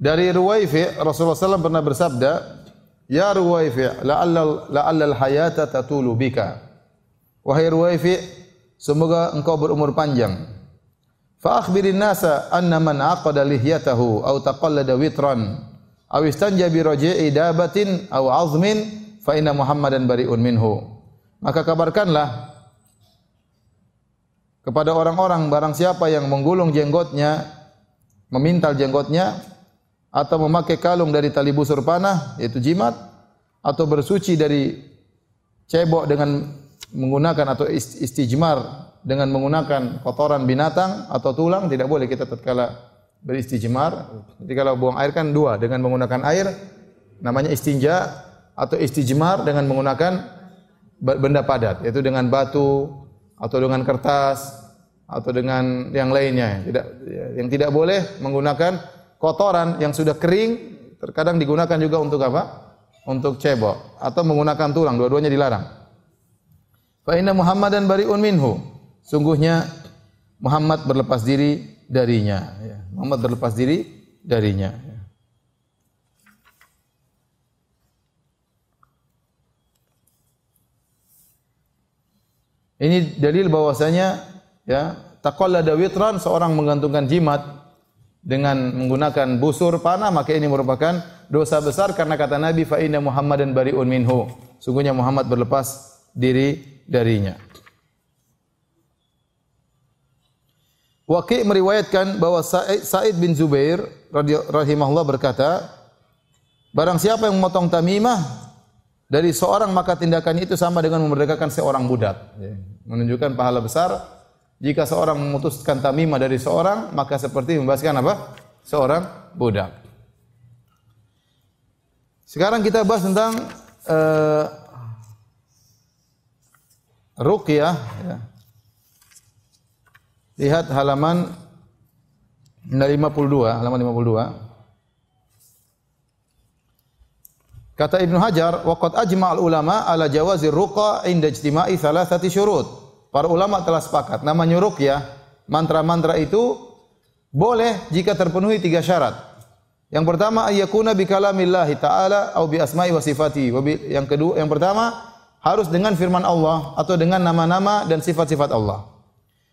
[0.00, 2.32] Dari Ruwaifi Rasulullah SAW pernah bersabda,
[3.04, 6.56] "Ya Ruwaifi, la'alla la'alla al-hayata tatulu bika."
[7.44, 8.16] Wahai Ruwaifi,
[8.80, 10.48] semoga engkau berumur panjang.
[11.36, 15.68] Fa akhbirin nasa anna man aqada lihyatahu aw taqallada witran
[16.08, 18.88] aw istanja bi raji'i dabatin aw 'azmin
[19.20, 20.80] fa inna Muhammadan bari'un minhu.
[21.44, 22.56] Maka kabarkanlah
[24.64, 27.59] kepada orang-orang barang siapa yang menggulung jenggotnya
[28.30, 29.42] memintal jenggotnya
[30.10, 32.94] atau memakai kalung dari tali busur panah yaitu jimat
[33.62, 34.78] atau bersuci dari
[35.70, 36.50] cebok dengan
[36.90, 42.74] menggunakan atau istijmar dengan menggunakan kotoran binatang atau tulang tidak boleh kita tatkala
[43.22, 44.10] beristijmar.
[44.42, 46.50] Jadi kalau buang air kan dua dengan menggunakan air
[47.20, 50.12] namanya istinja atau istijmar dengan menggunakan
[51.00, 52.92] benda padat yaitu dengan batu
[53.40, 54.59] atau dengan kertas
[55.10, 56.62] atau dengan yang lainnya.
[56.62, 56.84] Tidak
[57.34, 58.78] yang tidak boleh menggunakan
[59.18, 62.70] kotoran yang sudah kering terkadang digunakan juga untuk apa?
[63.10, 65.64] Untuk cebok atau menggunakan tulang, dua-duanya dilarang.
[67.02, 68.60] Fa inna Muhammadan bariun minhu.
[69.02, 69.66] Sungguhnya
[70.38, 72.54] Muhammad berlepas diri darinya.
[72.62, 73.88] Ya, Muhammad berlepas diri
[74.22, 74.70] darinya.
[82.80, 84.29] Ini dalil bahwasanya
[84.70, 87.42] ya taqallada witran seorang menggantungkan jimat
[88.22, 93.50] dengan menggunakan busur panah maka ini merupakan dosa besar karena kata Nabi fa inna Muhammadan
[93.50, 94.30] bariun minhu
[94.62, 97.34] sungguhnya Muhammad berlepas diri darinya
[101.10, 103.82] Waqi meriwayatkan bahwa Sa'id, bin Zubair
[104.14, 105.66] radhiyallahu berkata,
[106.70, 108.22] barang siapa yang memotong tamimah
[109.10, 112.14] dari seorang maka tindakan itu sama dengan memerdekakan seorang budak.
[112.38, 112.54] Ya.
[112.86, 114.19] Menunjukkan pahala besar
[114.60, 118.36] jika seorang memutuskan tamimah dari seorang maka seperti membebaskan apa?
[118.60, 119.72] Seorang budak.
[122.28, 123.32] Sekarang kita bahas tentang
[123.88, 124.44] uh,
[127.18, 128.16] ruqyah ya.
[130.40, 131.28] Lihat halaman
[132.64, 134.50] 52, halaman 52.
[137.76, 142.79] Kata Ibnu Hajar, waqad ajma'al ulama ala jawazir ruqa inda ijtima'i thalathati syurut.
[143.10, 145.02] Para ulama telah sepakat namanya ruqyah,
[145.50, 146.58] mantra-mantra itu
[147.34, 149.18] boleh jika terpenuhi tiga syarat.
[149.90, 153.50] Yang pertama ayyakuna bi kalamillahi ta'ala au bi asma'i wa sifati.
[153.90, 154.94] Yang kedua, yang pertama
[155.42, 158.86] harus dengan firman Allah atau dengan nama-nama dan sifat-sifat Allah.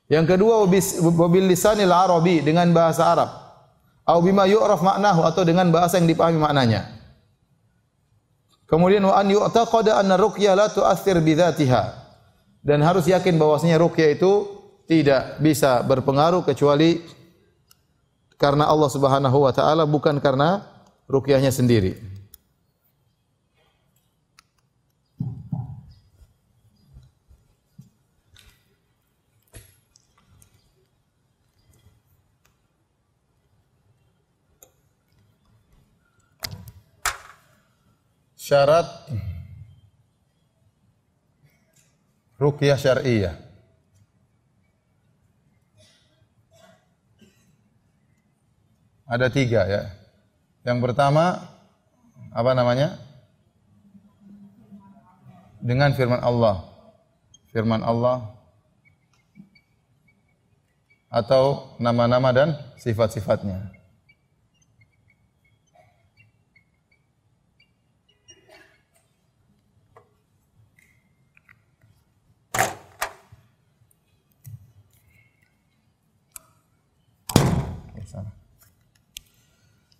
[0.07, 3.29] Yang kedua wabil lisanil arabi dengan bahasa Arab.
[4.07, 6.87] Au bima yu'raf maknahu atau dengan bahasa yang dipahami maknanya.
[8.69, 12.06] Kemudian wa an yu'taqada anna ruqyah la tu'athir bidzatiha.
[12.61, 14.31] Dan harus yakin bahwasanya ruqyah itu
[14.87, 17.03] tidak bisa berpengaruh kecuali
[18.37, 20.63] karena Allah Subhanahu wa taala bukan karena
[21.09, 22.17] ruqyahnya sendiri.
[38.47, 38.87] syarat
[42.37, 43.35] ruqyah syariah.
[49.07, 49.83] Ada tiga ya.
[50.67, 51.47] Yang pertama
[52.31, 52.99] apa namanya?
[55.61, 56.63] Dengan firman Allah.
[57.51, 58.37] Firman Allah
[61.07, 63.76] atau nama-nama dan sifat-sifatnya.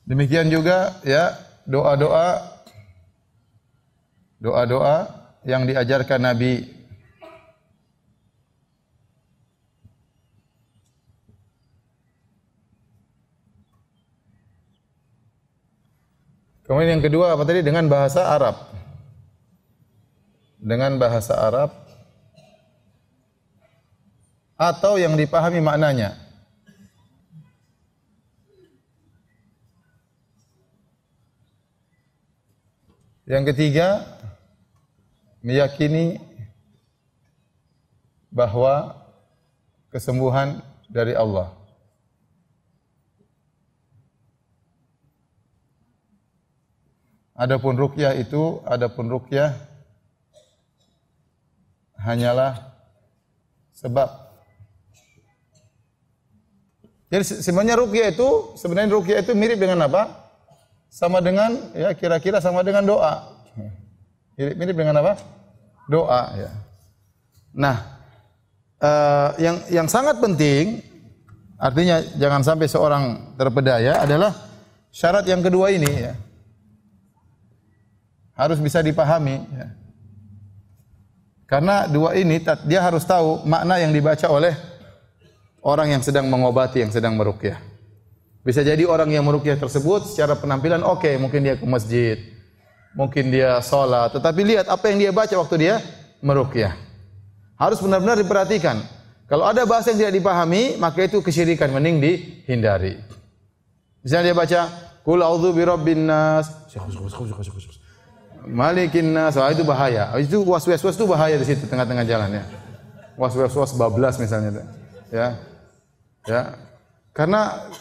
[0.08, 1.36] Demikian juga ya
[1.68, 2.40] doa-doa
[4.40, 5.12] doa-doa
[5.44, 6.78] yang diajarkan Nabi
[16.68, 18.60] Kemudian yang kedua apa tadi dengan bahasa Arab.
[20.60, 21.72] Dengan bahasa Arab
[24.60, 26.27] atau yang dipahami maknanya.
[33.28, 34.08] Yang ketiga,
[35.44, 36.16] meyakini
[38.32, 38.96] bahwa
[39.92, 41.52] kesembuhan dari Allah.
[47.36, 49.52] Adapun rukyah itu, adapun rukyah
[52.00, 52.80] hanyalah
[53.76, 54.08] sebab.
[57.12, 60.27] Jadi sebenarnya rukyah itu, sebenarnya rukyah itu mirip dengan apa?
[60.88, 63.38] Sama dengan ya kira-kira sama dengan doa.
[64.38, 65.18] Mirip-mirip dengan apa?
[65.90, 66.52] Doa ya.
[67.58, 67.78] Nah,
[68.82, 70.86] uh, yang yang sangat penting
[71.58, 74.30] artinya jangan sampai seorang terpedaya adalah
[74.94, 76.14] syarat yang kedua ini ya.
[78.38, 79.68] Harus bisa dipahami ya.
[81.48, 84.54] Karena dua ini dia harus tahu makna yang dibaca oleh
[85.64, 87.67] orang yang sedang mengobati, yang sedang meruqyah.
[88.48, 92.16] Bisa jadi orang yang merukyah tersebut secara penampilan oke, okay, mungkin dia ke masjid,
[92.96, 95.76] mungkin dia sholat, tetapi lihat apa yang dia baca waktu dia
[96.24, 96.72] merukyah.
[97.60, 98.80] Harus benar-benar diperhatikan.
[99.28, 103.04] Kalau ada bahasa yang tidak dipahami, maka itu kesyirikan, mending dihindari.
[104.00, 104.60] Misalnya dia baca,
[105.04, 106.48] Kul a'udzu birabbin nas.
[108.48, 109.40] Malikin nas.
[109.40, 110.12] Oh, itu bahaya.
[110.20, 112.44] Itu was-was-was itu bahaya di situ tengah-tengah jalan ya.
[113.16, 114.68] Was-was-was bablas misalnya.
[115.12, 115.36] Ya.
[116.28, 116.60] Ya.
[117.16, 117.72] Karena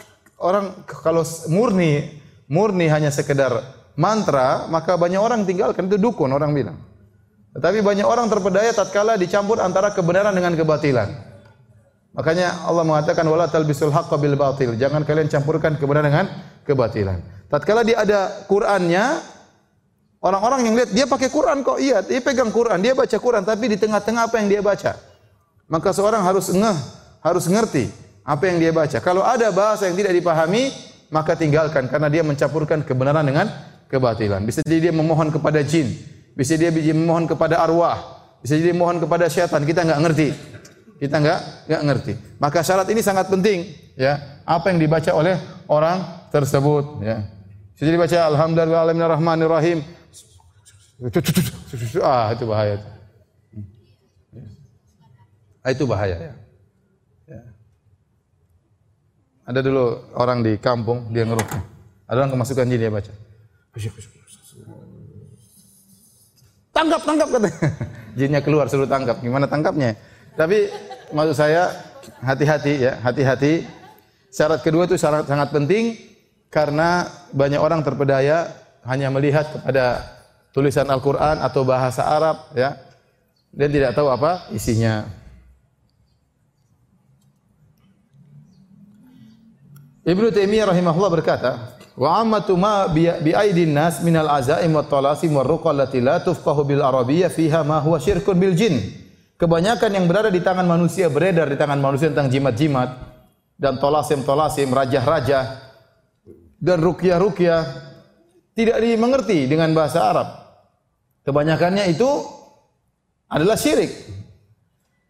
[0.40, 3.58] orang kalau murni murni hanya sekedar
[3.98, 6.78] mantra, maka banyak orang tinggalkan itu dukun orang bilang.
[7.56, 11.08] Tetapi banyak orang terpedaya tatkala dicampur antara kebenaran dengan kebatilan.
[12.16, 14.76] Makanya Allah mengatakan wala talbisul haqqo bil batil.
[14.76, 16.26] Jangan kalian campurkan kebenaran dengan
[16.64, 17.20] kebatilan.
[17.48, 19.04] Tatkala dia ada Qur'annya,
[20.20, 23.72] orang-orang yang lihat dia pakai Quran kok, iya, dia pegang Quran, dia baca Quran, tapi
[23.72, 24.92] di tengah-tengah apa yang dia baca.
[25.66, 26.78] Maka seorang harus ngeh,
[27.24, 28.98] harus ngerti apa yang dia baca.
[28.98, 30.74] Kalau ada bahasa yang tidak dipahami,
[31.14, 33.46] maka tinggalkan karena dia mencampurkan kebenaran dengan
[33.86, 34.42] kebatilan.
[34.42, 35.94] Bisa jadi dia memohon kepada jin,
[36.34, 40.28] bisa dia memohon kepada arwah, bisa jadi memohon kepada syaitan, kita nggak ngerti.
[40.96, 42.12] kita enggak enggak ngerti.
[42.40, 43.68] Maka syarat ini sangat penting,
[44.00, 44.40] ya.
[44.48, 45.36] Apa yang dibaca oleh
[45.68, 46.00] orang
[46.32, 47.20] tersebut, ya.
[47.76, 48.18] Jadi baca
[49.44, 49.84] rahim.
[52.00, 52.80] Ah, itu bahaya.
[55.60, 56.34] Ah, itu bahaya ya.
[57.28, 57.40] ya.
[59.46, 61.62] Ada dulu orang di kampung dia ngerukyah.
[62.10, 63.12] Ada orang kemasukan jin dia baca.
[66.74, 67.58] Tangkap, tangkap katanya.
[68.18, 69.22] Jinnya keluar suruh tangkap.
[69.22, 69.94] Gimana tangkapnya?
[70.34, 70.68] Tapi
[71.14, 71.72] maksud saya
[72.20, 73.64] hati-hati ya, hati-hati.
[74.34, 75.96] Syarat kedua itu syarat sangat penting
[76.52, 78.52] karena banyak orang terpedaya
[78.84, 80.04] hanya melihat kepada
[80.52, 82.76] tulisan Al-Qur'an atau bahasa Arab ya
[83.56, 85.08] dan tidak tahu apa isinya.
[90.06, 95.34] Ibnu Taimiyah rahimahullah berkata, "Wa ammatu ma bi aidin nas min al azaim wa talasim
[95.34, 98.78] wa ruqa allati la tufqahu bil arabiyyah fiha ma huwa syirkun bil jin."
[99.34, 102.88] Kebanyakan yang berada di tangan manusia beredar di tangan manusia tentang jimat-jimat
[103.58, 105.58] dan tolasim-tolasim, raja-raja
[106.62, 107.60] dan rukyah-rukyah
[108.54, 110.28] tidak dimengerti dengan bahasa Arab.
[111.26, 112.08] Kebanyakannya itu
[113.26, 113.90] adalah syirik.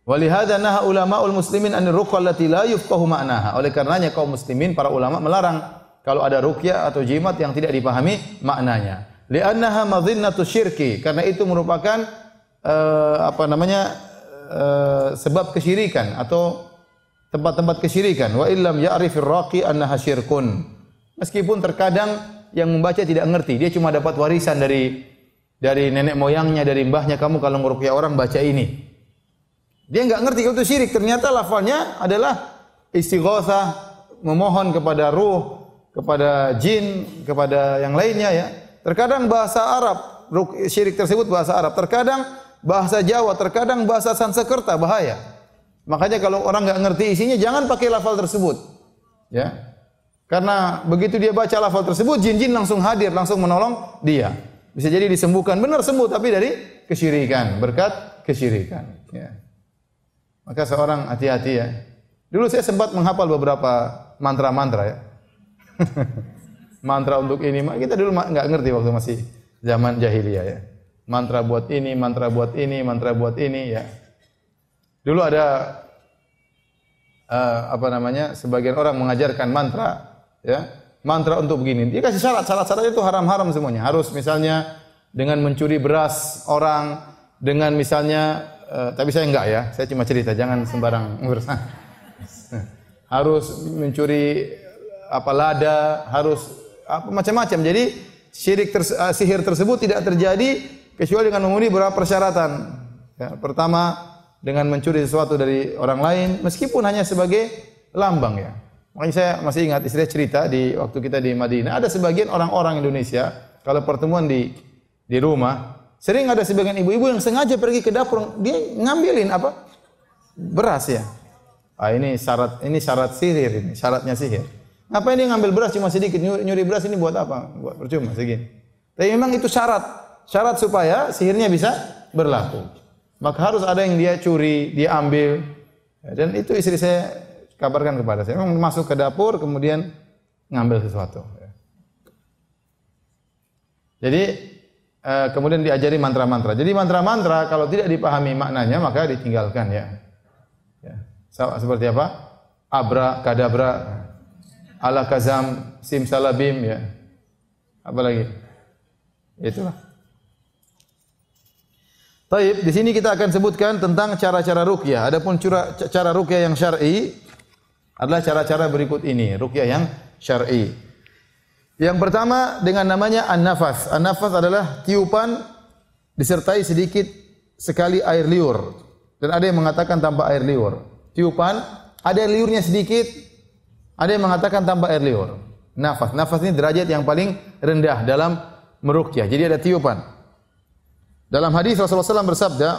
[0.07, 3.59] Walihada naha ulama'ul muslimin an ruqyah allati la yufqahu ma'naha.
[3.59, 5.59] Oleh karenanya kaum muslimin para ulama melarang
[6.07, 9.11] kalau ada rukyah atau jimat yang tidak dipahami maknanya.
[9.27, 11.03] Li'annaha madhinnatu syirki.
[11.03, 12.07] Karena itu merupakan
[12.63, 13.99] uh, apa namanya
[14.47, 16.71] uh, sebab kesyirikan atau
[17.35, 18.31] tempat-tempat kesyirikan.
[18.31, 20.71] Wa illam ya'rifir raqi annaha syirkun.
[21.19, 22.15] Meskipun terkadang
[22.55, 25.03] yang membaca tidak ngerti, dia cuma dapat warisan dari
[25.59, 28.95] dari nenek moyangnya, dari mbahnya kamu kalau ngerukyah orang baca ini.
[29.87, 30.91] Dia nggak ngerti itu syirik.
[30.91, 33.75] Ternyata lafalnya adalah istighosa,
[34.23, 38.47] memohon kepada ruh, kepada jin, kepada yang lainnya ya.
[38.83, 39.99] Terkadang bahasa Arab,
[40.67, 41.75] syirik tersebut bahasa Arab.
[41.75, 42.23] Terkadang
[42.63, 45.19] bahasa Jawa, terkadang bahasa Sanskerta, bahaya.
[45.87, 48.59] Makanya kalau orang nggak ngerti isinya, jangan pakai lafal tersebut.
[49.31, 49.75] Ya,
[50.27, 54.35] karena begitu dia baca lafal tersebut, jin-jin langsung hadir, langsung menolong dia.
[54.75, 56.51] Bisa jadi disembuhkan, benar sembuh, tapi dari
[56.91, 58.85] kesyirikan, berkat kesyirikan.
[59.15, 59.46] Ya.
[60.47, 61.67] Maka seorang hati-hati ya.
[62.31, 63.73] Dulu saya sempat menghafal beberapa
[64.23, 64.97] mantra-mantra ya.
[66.89, 69.19] mantra untuk ini, kita dulu nggak ngerti waktu masih
[69.61, 70.59] zaman jahiliyah ya.
[71.07, 73.83] Mantra buat ini, mantra buat ini, mantra buat ini ya.
[75.03, 75.45] Dulu ada
[77.31, 78.39] uh, apa namanya?
[78.39, 81.95] Sebagian orang mengajarkan mantra ya mantra untuk begini.
[81.95, 83.87] Dia kasih syarat, syarat-syarat itu haram-haram semuanya.
[83.87, 84.83] Harus misalnya
[85.15, 86.99] dengan mencuri beras orang,
[87.39, 91.57] dengan misalnya, uh, tapi saya enggak ya, saya cuma cerita, jangan sembarang berusaha.
[93.17, 94.51] harus mencuri
[95.11, 96.43] apa lada, harus
[96.87, 97.59] apa macam-macam.
[97.63, 97.83] Jadi
[98.35, 100.63] syirik ter, uh, sihir tersebut tidak terjadi
[100.99, 102.51] kecuali dengan memenuhi beberapa persyaratan.
[103.17, 103.97] Ya, pertama
[104.45, 107.49] dengan mencuri sesuatu dari orang lain meskipun hanya sebagai
[107.97, 108.53] lambang ya.
[108.93, 113.33] Makanya saya masih ingat istri cerita di waktu kita di Madinah, ada sebagian orang-orang Indonesia
[113.61, 114.53] kalau pertemuan di
[115.07, 119.67] di rumah, sering ada sebagian ibu-ibu yang sengaja pergi ke dapur, dia ngambilin apa?
[120.37, 121.03] Beras ya.
[121.77, 124.45] Ah ini syarat ini syarat sihir ini, syaratnya sihir.
[124.89, 127.53] Ngapain dia ngambil beras cuma sedikit, nyuri, nyuri beras ini buat apa?
[127.59, 128.49] Buat percuma segini.
[128.97, 129.83] Tapi memang itu syarat,
[130.25, 131.75] syarat supaya sihirnya bisa
[132.15, 132.65] berlaku.
[133.21, 135.43] Maka harus ada yang dia curi, dia ambil.
[136.01, 137.13] Dan itu istri saya
[137.59, 138.39] kabarkan kepada saya.
[138.41, 139.91] Memang masuk ke dapur kemudian
[140.49, 141.25] ngambil sesuatu.
[143.97, 144.23] Jadi
[145.07, 146.59] eh, kemudian diajari mantra-mantra.
[146.59, 149.87] Jadi mantra-mantra kalau tidak dipahami maknanya maka ditinggalkan ya.
[150.83, 150.95] ya.
[151.31, 152.35] Seperti apa?
[152.67, 153.71] Abra, kadabra,
[154.83, 156.79] ala kazam, simsalabim ya.
[157.87, 158.27] Apa lagi?
[159.39, 159.87] Itulah.
[162.27, 165.07] Taib, di sini kita akan sebutkan tentang cara-cara rukyah.
[165.07, 167.15] Adapun cara, cara rukyah yang syar'i
[167.95, 169.87] adalah cara-cara berikut ini, rukyah yang
[170.19, 170.86] syar'i.
[171.77, 173.93] Yang pertama dengan namanya an-nafas.
[173.93, 175.37] An-nafas adalah tiupan
[176.17, 177.05] disertai sedikit
[177.61, 178.73] sekali air liur.
[179.21, 180.81] Dan ada yang mengatakan tanpa air liur.
[181.13, 181.61] Tiupan
[182.01, 183.05] ada air liurnya sedikit,
[183.97, 185.37] ada yang mengatakan tanpa air liur.
[185.77, 186.17] Nafas.
[186.17, 188.41] Nafas ini derajat yang paling rendah dalam
[188.81, 189.29] merukyah.
[189.29, 190.01] Jadi ada tiupan.
[191.29, 192.71] Dalam hadis Rasulullah SAW bersabda,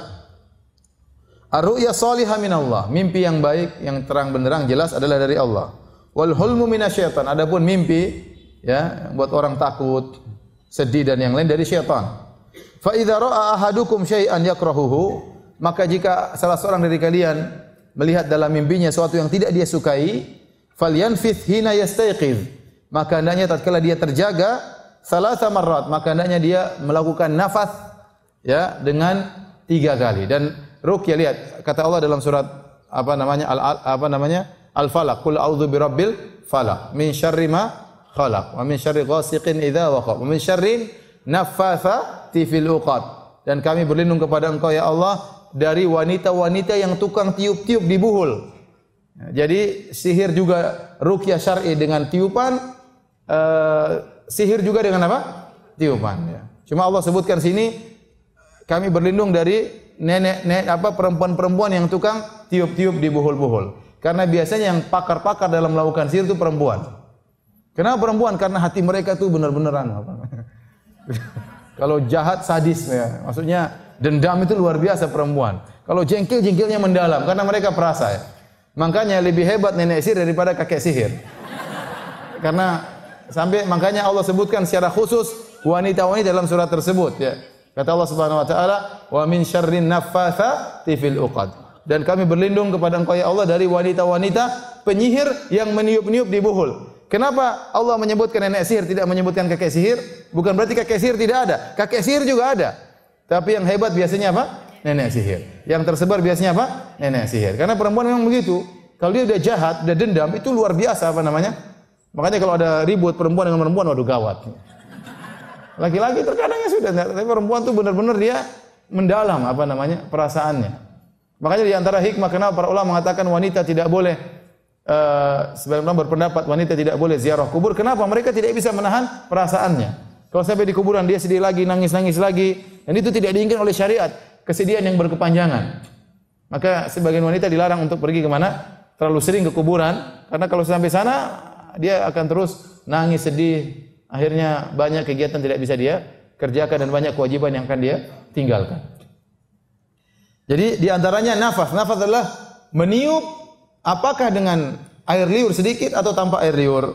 [1.54, 2.90] Ar-ru'ya salihah min Allah.
[2.90, 5.78] Mimpi yang baik, yang terang benderang jelas adalah dari Allah.
[6.18, 7.30] Wal hulmu minasyaitan.
[7.30, 8.34] Adapun mimpi
[8.64, 10.22] ya buat orang takut,
[10.70, 12.28] sedih dan yang lain dari syaitan.
[12.82, 17.38] Fa idza ra'a ahadukum syai'an yakrahuhu, maka jika salah seorang dari kalian
[17.98, 20.38] melihat dalam mimpinya sesuatu yang tidak dia sukai,
[20.78, 22.56] falyanfith hina yastayqiz.
[22.88, 24.64] Maka hendaknya tatkala dia terjaga
[25.04, 27.74] salah marrat, maka hendaknya dia melakukan nafas
[28.48, 29.28] ya dengan
[29.68, 31.38] tiga kali dan rukyah lihat
[31.68, 32.48] kata Allah dalam surat
[32.88, 36.16] apa namanya al, apa namanya al falaq qul a'udzu birabbil
[36.48, 40.92] falaq min syarri ma khalaq wa min syarri ghasiqin idza waqab wa min syarri
[41.28, 43.04] naffatsati fil uqad
[43.44, 48.58] dan kami berlindung kepada engkau ya Allah dari wanita-wanita yang tukang tiup-tiup di buhul
[49.18, 52.78] jadi sihir juga rukyah syar'i dengan tiupan,
[53.26, 53.90] uh,
[54.30, 55.50] sihir juga dengan apa?
[55.74, 56.18] Tiupan.
[56.30, 56.42] Ya.
[56.70, 57.74] Cuma Allah sebutkan sini
[58.70, 62.22] kami berlindung dari nenek-nenek apa perempuan-perempuan yang tukang
[62.54, 63.98] tiup-tiup di buhul-buhul.
[63.98, 66.97] Karena biasanya yang pakar-pakar dalam melakukan sihir itu perempuan.
[67.78, 68.42] Kenapa perempuan?
[68.42, 70.12] Karena hati mereka tuh benar-benaran apa?
[71.80, 73.22] Kalau jahat sadis ya.
[73.22, 75.62] Maksudnya dendam itu luar biasa perempuan.
[75.86, 78.22] Kalau jengkel jengkelnya mendalam karena mereka perasa ya.
[78.74, 81.12] Makanya lebih hebat nenek sihir daripada kakek sihir.
[82.44, 82.82] Karena
[83.30, 85.34] sampai makanya Allah sebutkan secara khusus
[85.66, 87.38] wanita-wanita dalam surat tersebut ya.
[87.78, 88.78] Kata Allah Subhanahu wa taala,
[89.10, 91.54] "Wa min syarrin naffatsati fil uqad."
[91.86, 94.44] Dan kami berlindung kepada Engkau ya Allah dari wanita-wanita
[94.86, 96.97] penyihir yang meniup-niup di buhul.
[97.08, 99.98] Kenapa Allah menyebutkan nenek sihir tidak menyebutkan kakek sihir?
[100.36, 101.56] Bukan berarti kakek sihir tidak ada.
[101.80, 102.70] Kakek sihir juga ada.
[103.28, 104.68] Tapi yang hebat biasanya apa?
[104.88, 105.42] nenek sihir.
[105.68, 106.96] Yang tersebar biasanya apa?
[107.00, 107.60] Nenek sihir.
[107.60, 108.64] Karena perempuan memang begitu.
[108.98, 111.54] Kalau dia udah jahat, udah dendam, itu luar biasa apa namanya?
[112.16, 114.38] Makanya kalau ada ribut perempuan dengan perempuan, waduh gawat.
[115.78, 118.42] Laki-laki terkadang ya sudah, tapi perempuan tuh benar-benar dia
[118.90, 120.72] mendalam apa namanya perasaannya.
[121.38, 124.18] Makanya di antara hikmah kenapa para ulama mengatakan wanita tidak boleh
[124.88, 127.76] uh, sebenarnya berpendapat wanita tidak boleh ziarah kubur.
[127.76, 128.08] Kenapa?
[128.08, 130.08] Mereka tidak bisa menahan perasaannya.
[130.32, 134.12] Kalau sampai di kuburan dia sedih lagi, nangis-nangis lagi, dan itu tidak diinginkan oleh syariat
[134.44, 135.84] kesedihan yang berkepanjangan.
[136.48, 138.80] Maka sebagian wanita dilarang untuk pergi ke mana?
[138.96, 141.16] Terlalu sering ke kuburan karena kalau sampai sana
[141.78, 143.86] dia akan terus nangis sedih.
[144.08, 146.00] Akhirnya banyak kegiatan tidak bisa dia
[146.40, 147.96] kerjakan dan banyak kewajiban yang akan dia
[148.32, 148.80] tinggalkan.
[150.48, 151.76] Jadi di antaranya nafas.
[151.76, 152.26] Nafas adalah
[152.72, 153.47] meniup
[153.88, 154.76] apakah dengan
[155.08, 156.92] air liur sedikit atau tanpa air liur.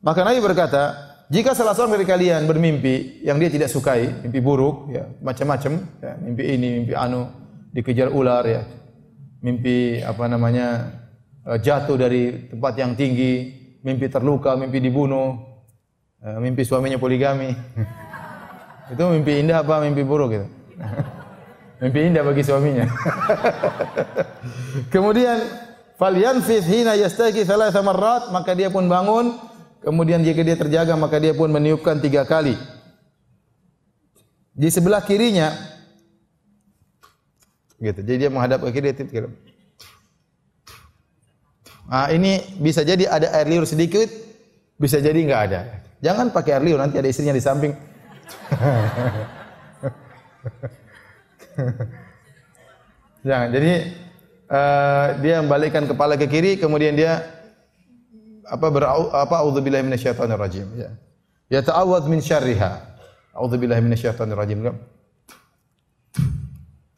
[0.00, 0.96] Maka Nabi berkata,
[1.28, 6.12] jika salah seorang dari kalian bermimpi yang dia tidak sukai, mimpi buruk, ya macam-macam, ya,
[6.16, 7.28] mimpi ini, mimpi anu,
[7.76, 8.64] dikejar ular, ya,
[9.44, 10.88] mimpi apa namanya
[11.44, 13.52] eh, jatuh dari tempat yang tinggi,
[13.84, 15.36] mimpi terluka, mimpi dibunuh,
[16.24, 17.52] eh, mimpi suaminya poligami,
[18.96, 20.46] itu mimpi indah apa mimpi buruk gitu?
[21.84, 22.88] mimpi indah bagi suaminya.
[24.94, 25.68] Kemudian
[26.00, 31.32] falyanfith hina yastaqi thalatha marrat, maka dia pun bangun Kemudian jika dia terjaga maka dia
[31.32, 32.52] pun meniupkan tiga kali.
[34.52, 35.56] Di sebelah kirinya
[37.80, 38.04] gitu.
[38.04, 39.24] Jadi dia menghadap ke kiri dia
[41.90, 44.06] Nah, ini bisa jadi ada air liur sedikit,
[44.76, 45.80] bisa jadi enggak ada.
[46.04, 47.72] Jangan pakai air liur nanti ada istrinya di samping.
[53.26, 53.48] Jangan.
[53.48, 53.72] Jadi
[54.50, 57.22] uh, dia membalikkan kepala ke kiri, kemudian dia
[58.50, 60.90] apa berau apa auzubillahi minasyaitonir rajim ya.
[61.50, 62.82] Ya ta'awwadz min syarriha.
[63.30, 64.58] Auzubillahi minasyaitonir rajim.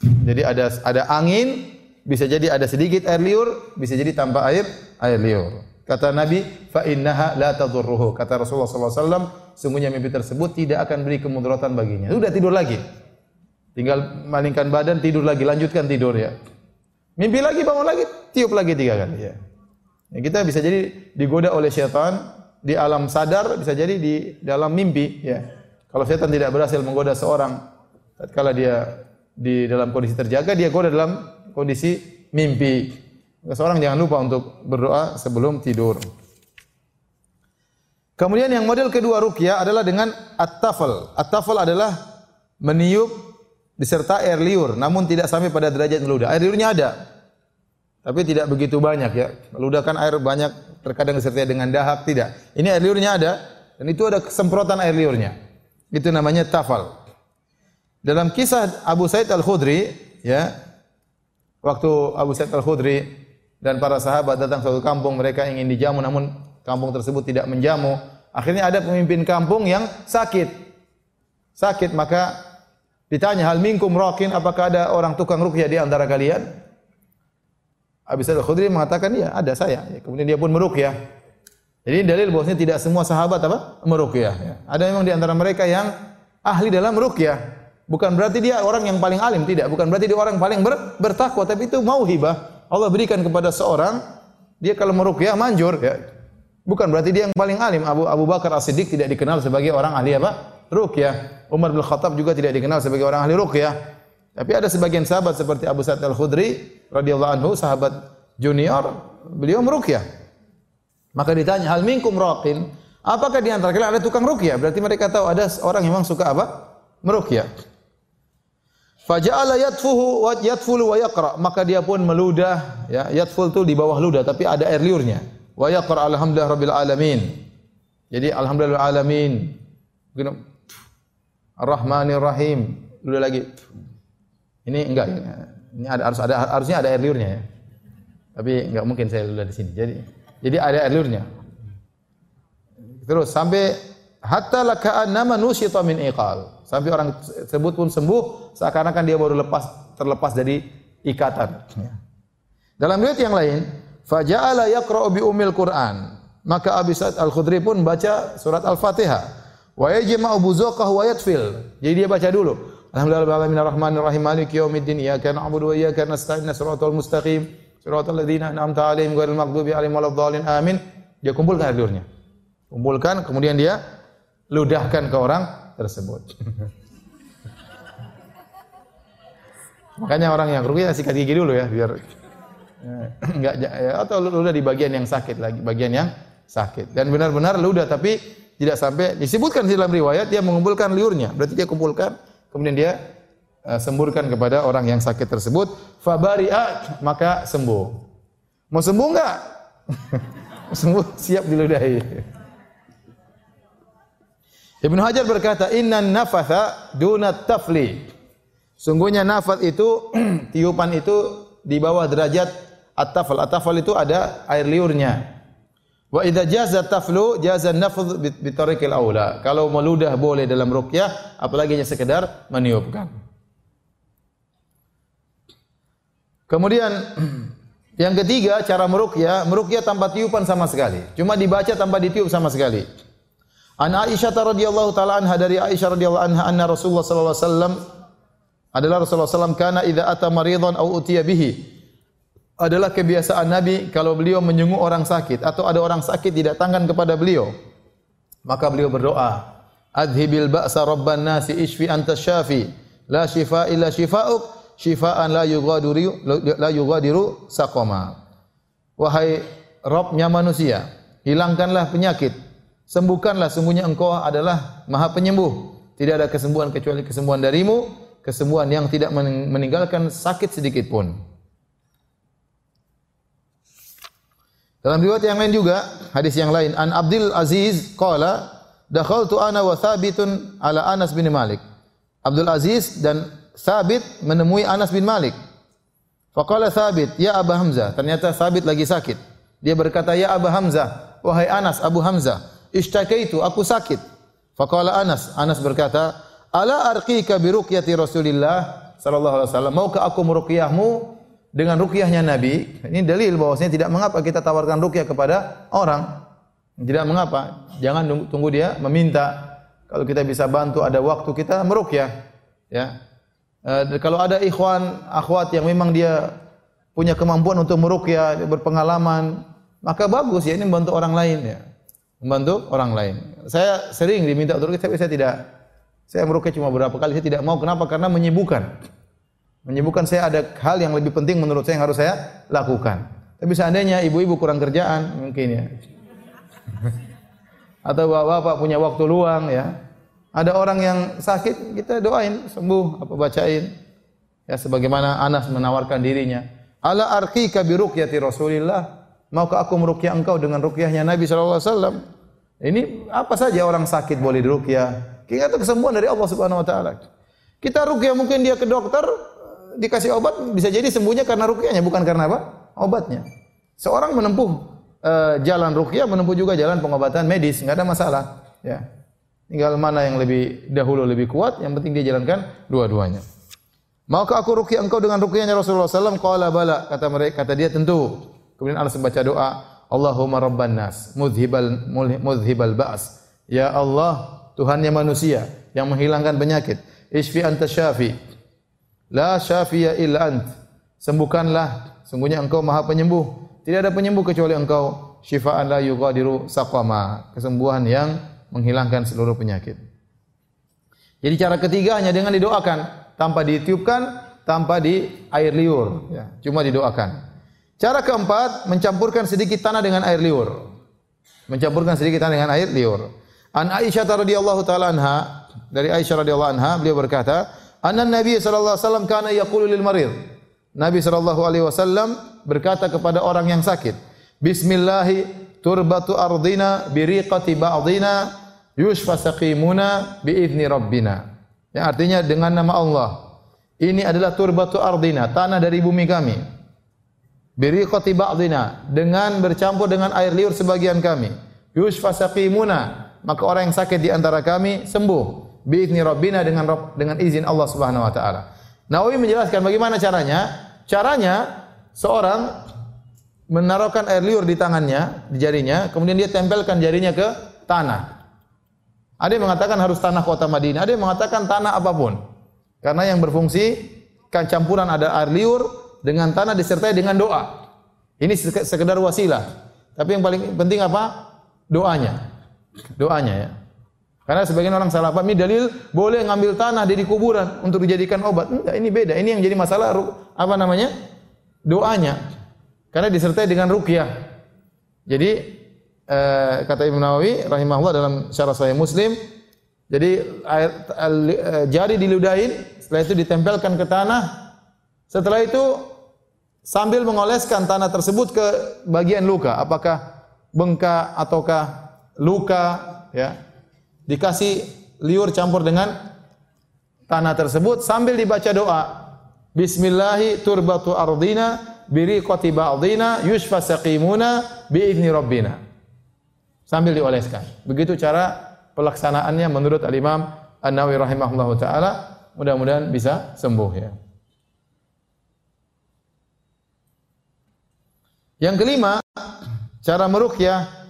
[0.03, 4.65] Jadi ada ada angin, bisa jadi ada sedikit air liur, bisa jadi tanpa air
[4.99, 5.63] air liur.
[5.83, 8.15] Kata Nabi, fa innaha la tadurruhu.
[8.15, 9.25] Kata Rasulullah sallallahu alaihi wasallam,
[9.59, 12.09] sungguhnya mimpi tersebut tidak akan beri kemudaratan baginya.
[12.15, 12.79] Sudah tidur lagi.
[13.75, 16.39] Tinggal malingkan badan, tidur lagi, lanjutkan tidur ya.
[17.17, 19.35] Mimpi lagi, bangun lagi, tiup lagi tiga kali ya.
[20.13, 25.21] Ya, kita bisa jadi digoda oleh syaitan di alam sadar, bisa jadi di dalam mimpi.
[25.25, 25.45] Ya.
[25.93, 27.61] Kalau syaitan tidak berhasil menggoda seorang,
[28.17, 31.21] tatkala dia di dalam kondisi terjaga, dia goda dalam
[31.53, 32.01] kondisi
[32.33, 32.93] mimpi.
[33.43, 35.99] Seorang jangan lupa untuk berdoa sebelum tidur.
[38.15, 41.17] Kemudian yang model kedua rukyah adalah dengan at-tafal.
[41.19, 41.91] At-tafal adalah
[42.63, 43.32] meniup
[43.83, 46.31] disertai air liur, namun tidak sampai pada derajat meludah.
[46.31, 46.89] Air liurnya ada,
[48.07, 49.35] tapi tidak begitu banyak ya.
[49.51, 50.51] Meludahkan air banyak
[50.87, 52.31] terkadang disertai dengan dahak tidak.
[52.55, 53.33] Ini air liurnya ada
[53.79, 55.35] dan itu ada semprotan air liurnya.
[55.91, 56.95] Itu namanya tafal.
[58.03, 59.91] Dalam kisah Abu Said Al-Khudri
[60.27, 60.55] ya
[61.63, 63.07] waktu Abu Said Al-Khudri
[63.63, 66.35] dan para sahabat datang suatu kampung mereka ingin dijamu namun
[66.67, 67.99] kampung tersebut tidak menjamu.
[68.35, 70.51] Akhirnya ada pemimpin kampung yang sakit.
[71.55, 72.52] Sakit maka
[73.13, 76.41] ditanya hal minkum rakin apakah ada orang tukang rukyah di antara kalian?
[78.09, 79.85] Abi Sa'id Al-Khudri mengatakan, ya ada saya.
[79.89, 80.97] Ya, kemudian dia pun meruqyah.
[81.83, 83.83] Jadi dalil bahwasanya tidak semua sahabat apa?
[83.85, 84.35] meruqyah.
[84.37, 84.55] Ya.
[84.69, 85.93] Ada memang di antara mereka yang
[86.45, 87.39] ahli dalam meruqyah.
[87.87, 89.67] Bukan berarti dia orang yang paling alim, tidak.
[89.71, 92.67] Bukan berarti dia orang paling ber, bertakwa, tapi itu mau hibah.
[92.69, 94.01] Allah berikan kepada seorang,
[94.63, 95.81] dia kalau meruqyah manjur.
[95.81, 95.99] Ya.
[96.63, 97.83] Bukan berarti dia yang paling alim.
[97.83, 100.52] Abu Abu Bakar As-Siddiq tidak dikenal sebagai orang ahli apa?
[100.73, 101.45] Ruqyah.
[101.53, 103.77] Umar bin Khattab juga tidak dikenal sebagai orang ahli ruqyah.
[104.33, 107.93] Tapi ada sebagian sahabat seperti Abu Sa'id Al-Khudri radhiyallahu anhu, sahabat
[108.41, 108.97] junior,
[109.29, 110.01] beliau meruqyah.
[111.13, 112.73] Maka ditanya, "Hal minkum raqin?"
[113.05, 114.57] Apakah di antara kalian ada tukang ruqyah?
[114.57, 116.45] Berarti mereka tahu ada orang yang memang suka apa?
[117.05, 117.45] Meruqyah.
[119.03, 121.35] Faja'ala yatfuhu wa yatfulu wa yaqra.
[121.37, 123.11] Maka dia pun meludah, ya.
[123.11, 125.19] Yatful itu di bawah ludah tapi ada air liurnya.
[125.59, 127.21] Wa yaqra alhamdulillah rabbil alamin.
[128.09, 129.51] Jadi alhamdulillah alamin.
[131.59, 132.89] Ar-Rahmanir Rahim.
[133.03, 133.43] Ludah lagi.
[134.65, 135.21] Ini enggak ya.
[135.73, 137.41] Ini ada harus ada harusnya ada air liurnya ya.
[138.39, 139.71] Tapi enggak mungkin saya ludah di sini.
[139.75, 139.95] Jadi
[140.43, 141.23] jadi ada air liurnya.
[143.03, 143.75] Terus sampai
[144.23, 144.63] hatta
[145.11, 146.63] nama nusyita min iqal.
[146.63, 150.63] Sampai orang tersebut pun sembuh seakan-akan dia baru lepas terlepas dari
[151.05, 151.51] ikatan.
[151.77, 151.93] Ya.
[152.79, 153.61] Dalam riwayat yang lain,
[154.07, 156.19] faja'ala yaqra'u bi ummil Qur'an.
[156.43, 159.42] Maka Abi Sa'id Al-Khudri pun baca surat Al-Fatihah.
[159.73, 161.65] Wa yajma'u buzuqah wa yatfil.
[161.81, 162.57] Jadi dia baca dulu.
[162.93, 167.49] Alhamdulillahirrahmanirrahim maliki yaumiddin iyyaka na'budu wa iyyaka nasta'in siratal mustaqim
[167.81, 170.77] siratal ladzina an'amta 'alaihim ghairil maghdubi 'alaihim waladdallin amin.
[171.25, 172.05] Dia kumpulkan hadurnya.
[172.69, 173.81] Kumpulkan kemudian dia
[174.53, 176.21] ludahkan ke orang tersebut.
[180.05, 181.97] Makanya orang yang rugi sikat gigi dulu ya biar
[183.23, 186.09] enggak ya, atau ludah di bagian yang sakit lagi, bagian yang
[186.51, 186.91] sakit.
[186.91, 188.19] Dan benar-benar ludah tapi
[188.63, 191.35] tidak sampai disebutkan di dalam riwayat dia mengumpulkan liurnya.
[191.35, 192.15] Berarti dia kumpulkan
[192.55, 193.03] kemudian dia
[193.67, 195.67] uh, semburkan kepada orang yang sakit tersebut,
[195.99, 197.85] fabari'a maka sembuh.
[198.71, 199.37] Mau sembuh enggak?
[200.79, 201.97] sembuh siap diludahi.
[204.83, 208.15] Ibnu Hajar berkata, "Inna nafatha duna tafli."
[208.79, 210.11] Sungguhnya nafat itu
[210.55, 212.51] tiupan itu di bawah derajat
[212.99, 213.39] at-tafal.
[213.43, 215.32] At-tafal itu ada air liurnya.
[216.13, 219.41] Wa idza jaza taflu jaza nafdh bi tariqil aula.
[219.41, 223.09] Kalau meludah boleh dalam ruqyah, apalagi hanya sekedar meniupkan.
[226.45, 226.93] Kemudian
[228.05, 231.01] yang ketiga cara meruqyah, meruqyah tanpa tiupan sama sekali.
[231.17, 232.85] Cuma dibaca tanpa ditiup sama sekali.
[233.81, 237.73] An Aisyah radhiyallahu taala anha dari Aisyah radhiyallahu anha anna Rasulullah sallallahu alaihi wasallam
[238.69, 241.72] adalah Rasulullah sallam kana idza ata maridhan aw utiya bihi
[242.61, 247.51] adalah kebiasaan Nabi kalau beliau menyenguk orang sakit atau ada orang sakit didatangkan kepada beliau
[248.45, 252.69] maka beliau berdoa adhibil ba'sa rabban nasi ishfi anta syafi
[253.09, 256.23] la shifa illa shifauk shifaan la yughadiru
[256.57, 258.17] la yughadiru saqama
[258.97, 259.43] wahai
[259.83, 260.87] Rabbnya manusia
[261.27, 262.31] hilangkanlah penyakit
[262.87, 265.75] sembuhkanlah sungguhnya engkau adalah maha penyembuh.
[265.97, 267.89] Tidak ada kesembuhan kecuali kesembuhan darimu,
[268.21, 271.15] kesembuhan yang tidak meninggalkan sakit sedikit pun.
[274.83, 278.51] Dalam riwayat yang lain juga, hadis yang lain, An Abdul Aziz qala,
[278.91, 281.63] dakhaltu ana wa Thabitun ala Anas bin Malik.
[282.27, 285.39] Abdul Aziz dan Thabit menemui Anas bin Malik.
[286.35, 287.95] Faqala Thabit, ya Abu Hamzah.
[287.95, 289.15] Ternyata Thabit lagi sakit.
[289.63, 292.43] Dia berkata, ya Abu Hamzah, wahai Anas, Abu Hamzah,
[292.75, 294.03] Ishtakaitu, aku sakit.
[294.59, 296.19] Faqala Anas, Anas berkata,
[296.51, 299.75] "Ala arqika bi ruqyati Rasulillah sallallahu alaihi wasallam?
[299.79, 300.89] Maukah aku meruqyahmu
[301.53, 306.25] dengan ruqyahnya Nabi?" Ini dalil bahwasanya tidak mengapa kita tawarkan ruqyah kepada orang.
[306.81, 307.69] Tidak mengapa.
[307.79, 309.61] Jangan tunggu dia meminta.
[309.87, 312.11] Kalau kita bisa bantu ada waktu kita meruqyah.
[312.73, 313.05] Ya.
[313.61, 316.33] E, kalau ada ikhwan, akhwat yang memang dia
[316.97, 319.45] punya kemampuan untuk meruqyah, berpengalaman,
[319.85, 321.59] maka bagus ya ini membantu orang lain ya
[322.23, 323.15] membantu orang lain.
[323.51, 325.35] Saya sering diminta untuk tapi saya tidak
[326.07, 327.59] saya merukyah cuma beberapa kali, saya tidak mau.
[327.59, 327.91] Kenapa?
[327.91, 328.63] Karena menyibukkan.
[329.63, 333.07] Menyibukkan saya ada hal yang lebih penting menurut saya yang harus saya lakukan.
[333.39, 335.65] Tapi seandainya ibu-ibu kurang kerjaan, mungkin ya.
[337.89, 339.79] Atau bapak-bapak punya waktu luang ya.
[340.35, 343.71] Ada orang yang sakit, kita doain sembuh, apa bacain.
[344.51, 346.43] Ya sebagaimana Anas menawarkan dirinya.
[346.83, 347.79] Ala arqika bi
[348.19, 349.03] Rasulillah
[349.33, 351.95] Maukah aku merukyah engkau dengan rukyahnya Nabi sallallahu alaihi wasallam?
[352.61, 355.25] Ini apa saja orang sakit boleh dirukyah.
[355.25, 357.01] Kita kesembuhan dari Allah Subhanahu wa taala.
[357.57, 359.01] Kita rukyah mungkin dia ke dokter
[359.79, 362.39] dikasih obat bisa jadi sembuhnya karena rukyahnya bukan karena apa?
[362.77, 363.25] Obatnya.
[363.77, 364.51] Seorang menempuh
[365.03, 368.25] uh, jalan rukyah menempuh juga jalan pengobatan medis, enggak ada masalah,
[368.63, 368.83] ya.
[369.53, 373.21] Tinggal mana yang lebih dahulu lebih kuat, yang penting dia jalankan dua-duanya.
[374.09, 376.17] Maukah aku rukyah engkau dengan rukyahnya Rasulullah SAW?
[376.17, 376.89] Qala bala.
[376.89, 378.33] Kata mereka, kata dia tentu.
[378.57, 379.49] Kemudian Anas membaca doa,
[379.93, 381.85] Allahumma rabban nas, mudhibal
[382.21, 383.29] mudhibal ba's.
[383.45, 386.81] Ya Allah, Tuhannya manusia yang menghilangkan penyakit.
[387.13, 388.17] Isfi anta syafi.
[389.13, 390.49] La syafiya illa ant.
[390.97, 393.61] Sembuhkanlah, sungguhnya engkau maha penyembuh.
[393.63, 395.21] Tidak ada penyembuh kecuali engkau.
[395.21, 397.31] Syifaan la yughadiru saqama.
[397.37, 398.17] Kesembuhan yang
[398.49, 399.77] menghilangkan seluruh penyakit.
[401.23, 402.79] Jadi cara ketiga hanya dengan didoakan,
[403.15, 404.01] tanpa ditiupkan,
[404.43, 407.31] tanpa di air liur, ya, cuma didoakan.
[407.79, 410.71] Cara keempat, mencampurkan sedikit tanah dengan air liur.
[411.47, 413.15] Mencampurkan sedikit tanah dengan air liur.
[413.55, 418.87] An Aisyah radhiyallahu taala anha, dari Aisyah radhiyallahu anha, beliau berkata, "Anna Nabi sallallahu alaihi
[418.87, 420.11] wasallam kana yaqulu lil marid."
[420.73, 422.17] Nabi sallallahu alaihi wasallam
[422.49, 423.93] berkata kepada orang yang sakit,
[424.41, 425.27] "Bismillahi
[425.61, 428.33] turbatu ardina biriqati ba'dina
[428.79, 431.29] yushfa saqimuna biizni rabbina."
[431.75, 433.11] Yang artinya dengan nama Allah.
[433.83, 436.37] Ini adalah turbatu ardina, tanah dari bumi kami
[437.53, 441.29] Biriqati ba'dina dengan bercampur dengan air liur sebagian kami.
[441.77, 445.52] Yushfa saqimuna, maka orang yang sakit di antara kami sembuh.
[445.63, 446.67] Biizni rabbina dengan
[446.99, 448.41] dengan izin Allah Subhanahu wa taala.
[448.91, 450.41] Nawawi menjelaskan bagaimana caranya?
[450.85, 451.35] Caranya
[451.95, 452.67] seorang
[453.47, 457.27] menaruhkan air liur di tangannya, di jarinya, kemudian dia tempelkan jarinya ke
[457.71, 458.27] tanah.
[459.23, 462.19] Ada yang mengatakan harus tanah kota Madinah, ada yang mengatakan tanah apa pun.
[462.83, 463.79] Karena yang berfungsi
[464.35, 467.71] kan campuran ada air liur, dengan tanah disertai dengan doa.
[468.19, 468.35] Ini
[468.67, 469.71] sekedar wasilah.
[469.95, 471.31] Tapi yang paling penting apa?
[471.71, 472.29] Doanya.
[472.99, 473.49] Doanya ya.
[474.23, 478.55] Karena sebagian orang salah paham ini dalil boleh ngambil tanah di kuburan untuk dijadikan obat.
[478.55, 479.15] Enggak, ini beda.
[479.19, 479.91] Ini yang jadi masalah
[480.39, 480.95] apa namanya?
[481.67, 482.19] Doanya.
[482.95, 484.07] Karena disertai dengan ruqyah.
[485.03, 485.31] Jadi
[486.07, 489.19] eh, kata Imam Nawawi rahimahullah dalam syarah Sahih Muslim,
[489.91, 494.55] jadi eh, jari diludahin, setelah itu ditempelkan ke tanah.
[495.11, 495.65] Setelah itu
[496.63, 498.47] sambil mengoleskan tanah tersebut ke
[498.87, 501.65] bagian luka, apakah bengkak ataukah
[502.23, 502.65] luka,
[503.11, 503.52] ya.
[504.07, 504.67] Dikasih
[505.03, 506.15] liur campur dengan
[507.07, 508.83] tanah tersebut sambil dibaca doa.
[509.53, 514.43] Bismillahi turbatu ardina biriqati ba'dina yushfa saqimuna
[514.73, 515.61] biizni rabbina.
[516.65, 517.45] Sambil dioleskan.
[517.69, 520.25] Begitu cara pelaksanaannya menurut Al-Imam
[520.65, 522.17] An-Nawawi rahimahullahu taala.
[522.33, 523.91] Mudah-mudahan bisa sembuh ya.
[528.41, 528.99] Yang kelima,
[529.85, 530.82] cara meruqyah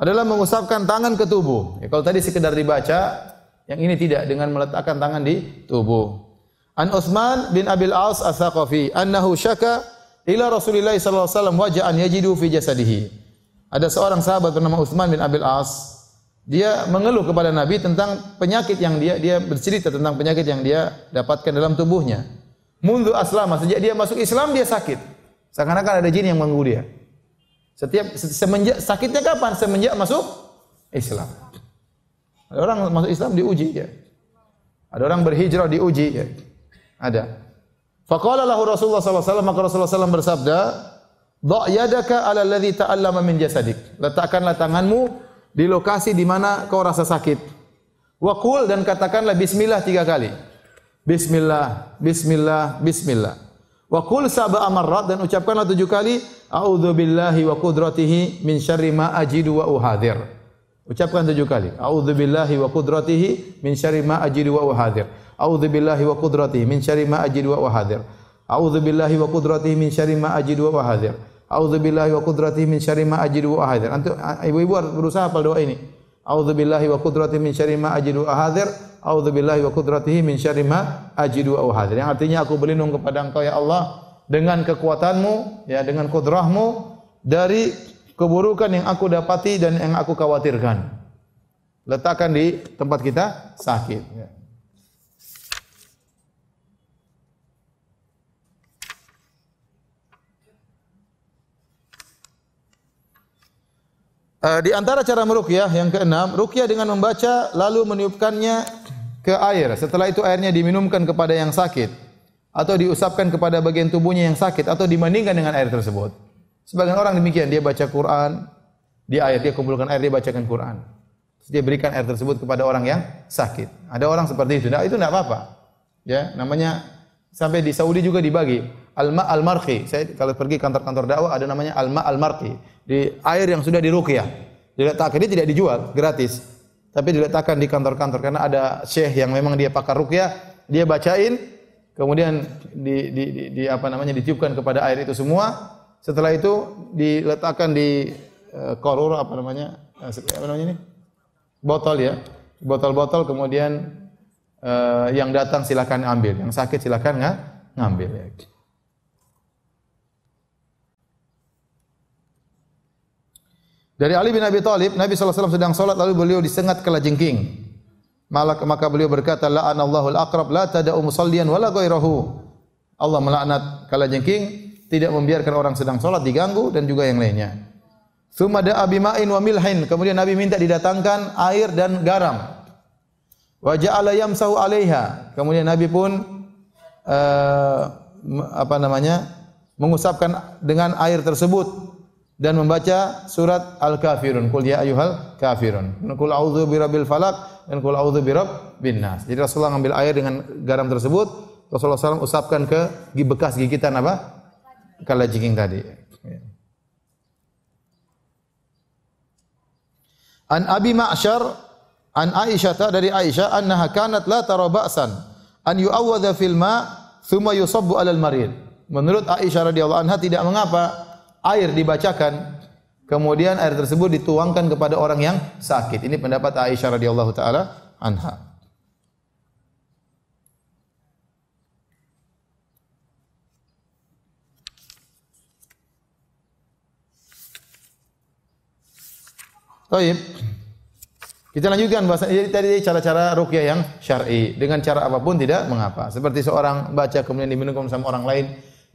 [0.00, 1.80] adalah mengusapkan tangan ke tubuh.
[1.80, 3.32] Ya, kalau tadi sekedar dibaca,
[3.70, 6.18] yang ini tidak dengan meletakkan tangan di tubuh.
[6.72, 9.84] An Utsman bin Abil As As-Saqafi annahu syaka
[10.24, 13.12] ila Rasulillah sallallahu alaihi wasallam waja'an yajidu fi jasadihi.
[13.72, 16.00] Ada seorang sahabat bernama Utsman bin Abil As
[16.42, 21.54] dia mengeluh kepada Nabi tentang penyakit yang dia dia bercerita tentang penyakit yang dia dapatkan
[21.54, 22.26] dalam tubuhnya.
[22.82, 24.98] Mundu aslama sejak dia masuk Islam dia sakit.
[25.54, 26.82] Seakan-akan ada jin yang mengganggu dia.
[27.82, 29.58] Setiap semenjak sakitnya kapan?
[29.58, 30.22] Semenjak masuk
[30.94, 31.26] Islam.
[32.46, 33.90] Ada orang masuk Islam diuji ya.
[34.94, 36.26] Ada orang berhijrah diuji ya.
[37.02, 37.42] Ada.
[38.06, 40.58] Faqala lahu Rasulullah SAW, maka Rasulullah SAW bersabda,
[41.42, 45.18] "Dha' yadaka 'ala alladhi ta'allama min jasadik." Letakkanlah tanganmu
[45.50, 47.40] di lokasi di mana kau rasa sakit.
[48.22, 50.30] Wa qul dan katakanlah bismillah tiga kali.
[51.02, 53.34] Bismillah, bismillah, bismillah.
[53.92, 56.16] Wa qul sab'a marrat dan ucapkanlah tujuh kali
[56.48, 60.16] a'udzu billahi wa qudratihi min syarri ma ajidu wa uhadir.
[60.88, 61.68] Ucapkan tujuh kali.
[61.76, 65.04] A'udzu billahi wa qudratihi min syarri ma ajidu wa uhadir.
[65.36, 68.00] A'udzu billahi wa qudratihi min syarri ma ajidu wa uhadir.
[68.48, 71.12] A'udzu billahi wa qudratihi min syarri ma ajidu wa uhadir.
[71.52, 73.92] A'udzu billahi wa qudratihi min syarri ma ajidu wa uhadir.
[73.92, 75.76] Antum ibu-ibu berusaha hafal doa ini.
[76.24, 78.72] A'udzu billahi wa qudratihi min syarri ma ajidu wa uhadir.
[79.02, 81.98] A'udzu billahi wa qudratihi min syarri ma ajidu au hadir.
[81.98, 83.98] Yang artinya aku berlindung kepada Engkau ya Allah
[84.30, 86.96] dengan kekuatanmu, ya dengan kudrahmu
[87.26, 87.74] dari
[88.14, 91.02] keburukan yang aku dapati dan yang aku khawatirkan.
[91.82, 94.02] Letakkan di tempat kita sakit.
[94.14, 94.41] Ya.
[104.42, 108.66] Uh, di antara cara meruqyah yang keenam, ruqyah dengan membaca lalu meniupkannya
[109.22, 109.70] ke air.
[109.78, 111.86] Setelah itu airnya diminumkan kepada yang sakit
[112.50, 116.10] atau diusapkan kepada bagian tubuhnya yang sakit atau dibandingkan dengan air tersebut.
[116.66, 118.50] Sebagian orang demikian, dia baca Quran
[119.06, 120.76] di air, dia kumpulkan air, dia bacakan Quran.
[121.42, 123.66] dia berikan air tersebut kepada orang yang sakit.
[123.90, 124.68] Ada orang seperti itu.
[124.70, 125.58] Nah, itu tidak apa-apa.
[126.06, 126.86] Ya, namanya
[127.34, 128.62] sampai di Saudi juga dibagi
[128.94, 129.84] alma al-marqi.
[129.90, 132.54] Saya kalau pergi kantor-kantor dakwah ada namanya alma al-marqi.
[132.82, 134.26] Di air yang sudah diruqyah.
[134.74, 136.52] Diletakkan dia tidak dijual, gratis
[136.92, 141.40] tapi diletakkan di kantor-kantor karena ada syekh yang memang dia pakar rukyah, dia bacain,
[141.96, 145.72] kemudian di, di, di, di apa namanya ditiupkan kepada air itu semua.
[146.04, 146.52] Setelah itu
[146.92, 148.12] diletakkan di
[148.52, 149.80] uh, korur apa namanya?
[149.96, 150.76] Uh, apa namanya ini?
[151.64, 152.14] Botol ya.
[152.60, 153.88] Botol-botol kemudian
[154.60, 157.36] uh, yang datang silakan ambil, yang sakit silakan nggak
[157.72, 158.24] ngambil ya.
[163.96, 167.60] Dari Ali bin Abi Thalib, Nabi SAW sedang sholat lalu beliau disengat kelajengking.
[168.32, 172.40] Maka, maka beliau berkata, La'anallahu al-aqrab la tada'u musallian wala ghairahu.
[172.96, 173.62] Allah melaknat
[173.92, 174.42] kalajengking,
[174.88, 177.52] tidak membiarkan orang sedang sholat diganggu dan juga yang lainnya.
[178.32, 179.84] Thumma da'a bima'in wa milhin.
[179.84, 182.64] Kemudian Nabi minta didatangkan air dan garam.
[183.60, 185.36] Wa ja'ala yamsahu 'alaiha.
[185.36, 186.16] Kemudian Nabi pun
[187.04, 187.82] uh,
[188.56, 189.44] apa namanya?
[189.80, 191.91] mengusapkan dengan air tersebut
[192.42, 194.50] dan membaca surat Al-Kafirun.
[194.50, 196.02] Qul ya ayyuhal kafirun.
[196.18, 199.22] Qul a'udzu birabbil falaq dan qul a'udzu birabbin nas.
[199.30, 201.30] Jadi Rasulullah ngambil air dengan garam tersebut,
[201.70, 204.42] Rasulullah SAW usapkan ke bekas gigitan apa?
[205.06, 205.82] kala jengking tadi.
[210.50, 211.42] An Abi Ma'syar
[212.14, 215.10] an Aisyah dari Aisyah annaha kanat la tara ba'san
[215.64, 216.86] an yu'awwadha fil ma'
[217.24, 218.50] thumma yusabbu 'alal marid.
[218.86, 221.11] Menurut Aisyah radhiyallahu anha tidak mengapa
[221.42, 222.62] air dibacakan
[223.10, 226.06] kemudian air tersebut dituangkan kepada orang yang sakit.
[226.06, 228.52] Ini pendapat Aisyah radhiyallahu taala anha.
[239.92, 240.16] Baik.
[241.52, 246.08] Kita lanjutkan bahasa jadi tadi cara-cara ruqyah yang syar'i dengan cara apa pun tidak mengapa.
[246.08, 248.44] Seperti seorang baca kemudian diminum sama orang lain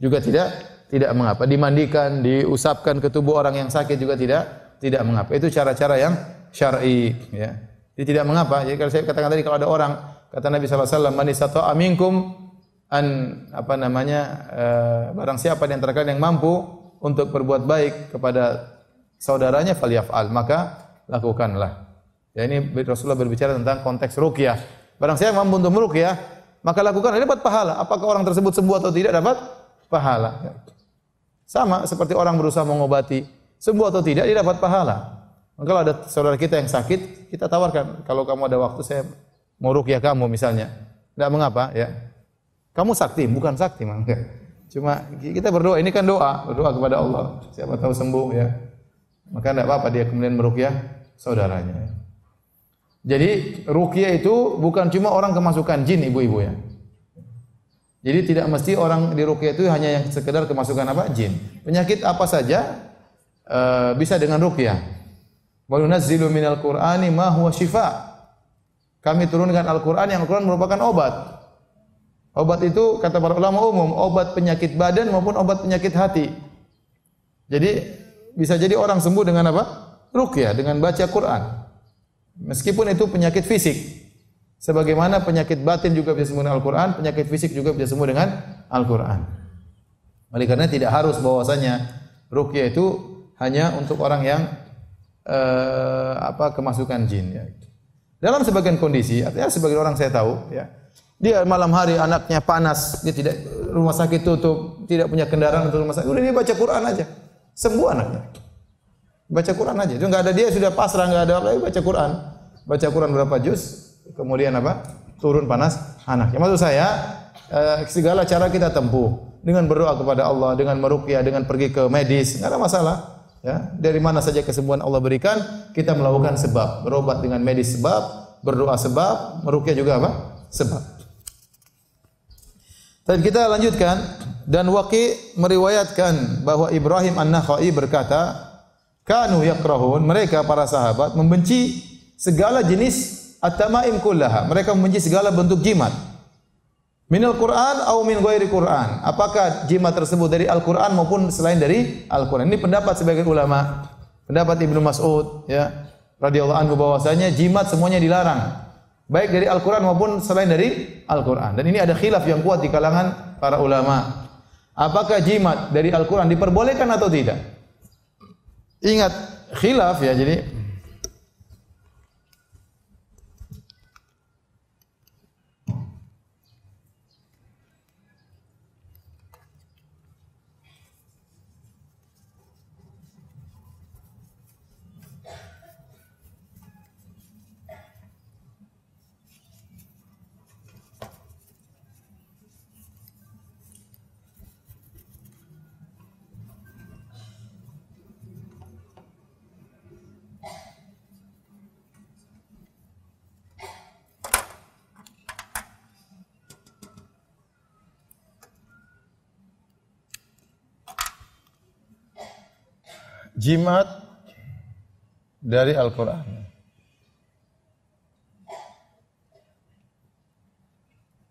[0.02, 1.44] juga tidak tidak mengapa.
[1.44, 5.30] Dimandikan, diusapkan ke tubuh orang yang sakit juga tidak tidak mengapa.
[5.36, 6.14] Itu cara-cara yang
[6.50, 7.50] syar'i ya.
[7.94, 8.64] Jadi tidak mengapa.
[8.64, 9.92] Jadi kalau saya katakan tadi kalau ada orang
[10.32, 12.14] kata Nabi sallallahu alaihi wasallam man istata'a minkum
[12.88, 13.06] an
[13.52, 16.52] apa namanya uh, barang siapa di antara yang mampu
[17.04, 18.74] untuk berbuat baik kepada
[19.20, 21.90] saudaranya falyaf'al maka lakukanlah.
[22.32, 24.56] Ya ini Rasulullah berbicara tentang konteks ruqyah.
[24.98, 26.14] Barang siapa mampu untuk meruqyah,
[26.62, 27.82] maka lakukan dia dapat pahala.
[27.82, 29.36] Apakah orang tersebut sembuh atau tidak dapat
[29.90, 30.38] pahala.
[31.48, 31.64] Ya.
[31.64, 33.24] Sama seperti orang berusaha mengobati,
[33.56, 35.16] sembuh atau tidak dia dapat pahala.
[35.56, 39.02] Kalau ada saudara kita yang sakit, kita tawarkan, kalau kamu ada waktu saya
[39.56, 40.70] mau ruqyah kamu misalnya.
[41.16, 41.90] Tidak mengapa ya.
[42.76, 44.14] Kamu sakti, bukan sakti mangga.
[44.70, 47.24] Cuma kita berdoa, ini kan doa, berdoa kepada Allah.
[47.50, 48.46] Siapa tahu sembuh ya.
[49.32, 50.72] Maka tidak apa-apa dia kemudian meruqyah
[51.18, 51.90] saudaranya.
[53.02, 56.52] Jadi ruqyah itu bukan cuma orang kemasukan jin ibu-ibu ya.
[58.08, 61.12] Jadi tidak mesti orang di ruqyah itu hanya yang sekedar kemasukan apa?
[61.12, 61.36] jin.
[61.60, 62.88] Penyakit apa saja
[63.44, 64.80] uh, bisa dengan ruqyah.
[65.68, 68.08] Wa nunazzilu minal Qur'ani ma huwa shifa.
[69.04, 71.36] Kami turunkan Al-Qur'an yang Al-Qur'an merupakan obat.
[72.32, 76.32] Obat itu kata para ulama umum, obat penyakit badan maupun obat penyakit hati.
[77.52, 77.92] Jadi
[78.40, 79.64] bisa jadi orang sembuh dengan apa?
[80.16, 81.42] ruqyah dengan baca Quran.
[82.40, 84.07] Meskipun itu penyakit fisik.
[84.58, 88.28] Sebagaimana penyakit batin juga bisa sembuh dengan Al-Quran, penyakit fisik juga bisa sembuh dengan
[88.66, 89.20] Al-Quran.
[90.34, 91.86] Oleh karena tidak harus bahwasanya
[92.28, 92.84] ruqyah itu
[93.38, 94.42] hanya untuk orang yang
[95.24, 97.44] uh, apa kemasukan jin ya.
[98.18, 100.66] Dalam sebagian kondisi, artinya sebagian orang saya tahu ya.
[101.22, 103.38] Dia malam hari anaknya panas, dia tidak
[103.70, 106.06] rumah sakit tutup, tidak punya kendaraan untuk rumah sakit.
[106.10, 107.04] Udah dia baca Quran aja.
[107.54, 108.22] Sembuh anaknya.
[109.30, 109.92] Baca Quran aja.
[109.98, 112.10] Itu enggak ada dia sudah pasrah, enggak ada apa, baca Quran.
[112.68, 114.84] Baca Quran berapa juz, kemudian apa?
[115.18, 116.32] Turun panas anak.
[116.32, 116.86] Ya, maksud saya
[117.50, 122.38] eh, segala cara kita tempuh dengan berdoa kepada Allah, dengan meruqyah, dengan pergi ke medis,
[122.38, 122.96] enggak ada masalah.
[123.38, 125.38] Ya, dari mana saja kesembuhan Allah berikan,
[125.70, 126.82] kita melakukan sebab.
[126.82, 130.10] Berobat dengan medis sebab, berdoa sebab, meruqyah juga apa?
[130.50, 130.82] Sebab.
[133.08, 133.96] Dan kita lanjutkan
[134.44, 138.48] dan Waqi meriwayatkan bahwa Ibrahim An-Nakhai berkata,
[139.08, 141.80] kanu yakrahun mereka para sahabat membenci
[142.20, 144.46] segala jenis at-tamaim kullaha.
[144.46, 145.90] Mereka membenci segala bentuk jimat.
[147.08, 149.00] Minal Quran atau min ghairi Quran.
[149.00, 152.44] Apakah jimat tersebut dari Al-Quran maupun selain dari Al-Quran?
[152.52, 153.88] Ini pendapat sebagian ulama.
[154.28, 155.88] Pendapat Ibnu Mas'ud ya
[156.20, 158.60] radhiyallahu anhu bahwasanya jimat semuanya dilarang.
[159.08, 161.56] Baik dari Al-Quran maupun selain dari Al-Quran.
[161.56, 164.28] Dan ini ada khilaf yang kuat di kalangan para ulama.
[164.76, 167.40] Apakah jimat dari Al-Quran diperbolehkan atau tidak?
[168.84, 169.10] Ingat
[169.56, 170.44] khilaf ya, jadi
[213.38, 213.86] jimat
[215.38, 216.26] dari Al-Quran.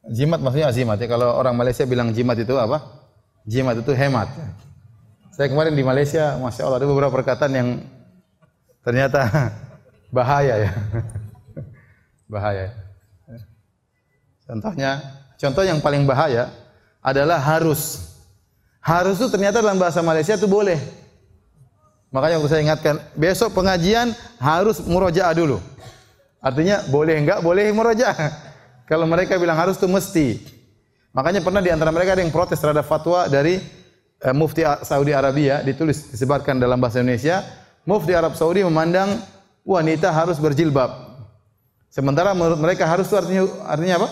[0.08, 1.08] Jimat maksudnya azimat ya.
[1.12, 2.80] Kalau orang Malaysia bilang jimat itu apa?
[3.43, 4.32] Jimat itu hemat.
[5.36, 7.70] Saya kemarin di Malaysia, masya Allah ada beberapa perkataan yang
[8.82, 9.51] ternyata
[10.16, 10.72] bahaya ya,
[12.34, 12.74] bahaya.
[14.47, 15.03] Contohnya,
[15.36, 16.49] contoh yang paling bahaya
[17.03, 18.16] adalah harus.
[18.80, 20.80] Harus itu ternyata dalam bahasa Malaysia itu boleh.
[22.08, 25.60] Makanya waktu saya ingatkan, besok pengajian harus murojaah dulu.
[26.39, 28.16] Artinya boleh enggak, boleh murojaah.
[28.89, 30.39] Kalau mereka bilang harus itu mesti.
[31.12, 33.60] Makanya pernah di antara mereka ada yang protes terhadap fatwa dari
[34.24, 37.43] uh, Mufti Saudi Arabia ditulis disebarkan dalam bahasa Indonesia.
[37.84, 39.20] Mufti Arab Saudi memandang
[39.68, 41.20] wanita harus berjilbab.
[41.91, 44.08] Sementara menurut mereka harus itu artinya artinya apa?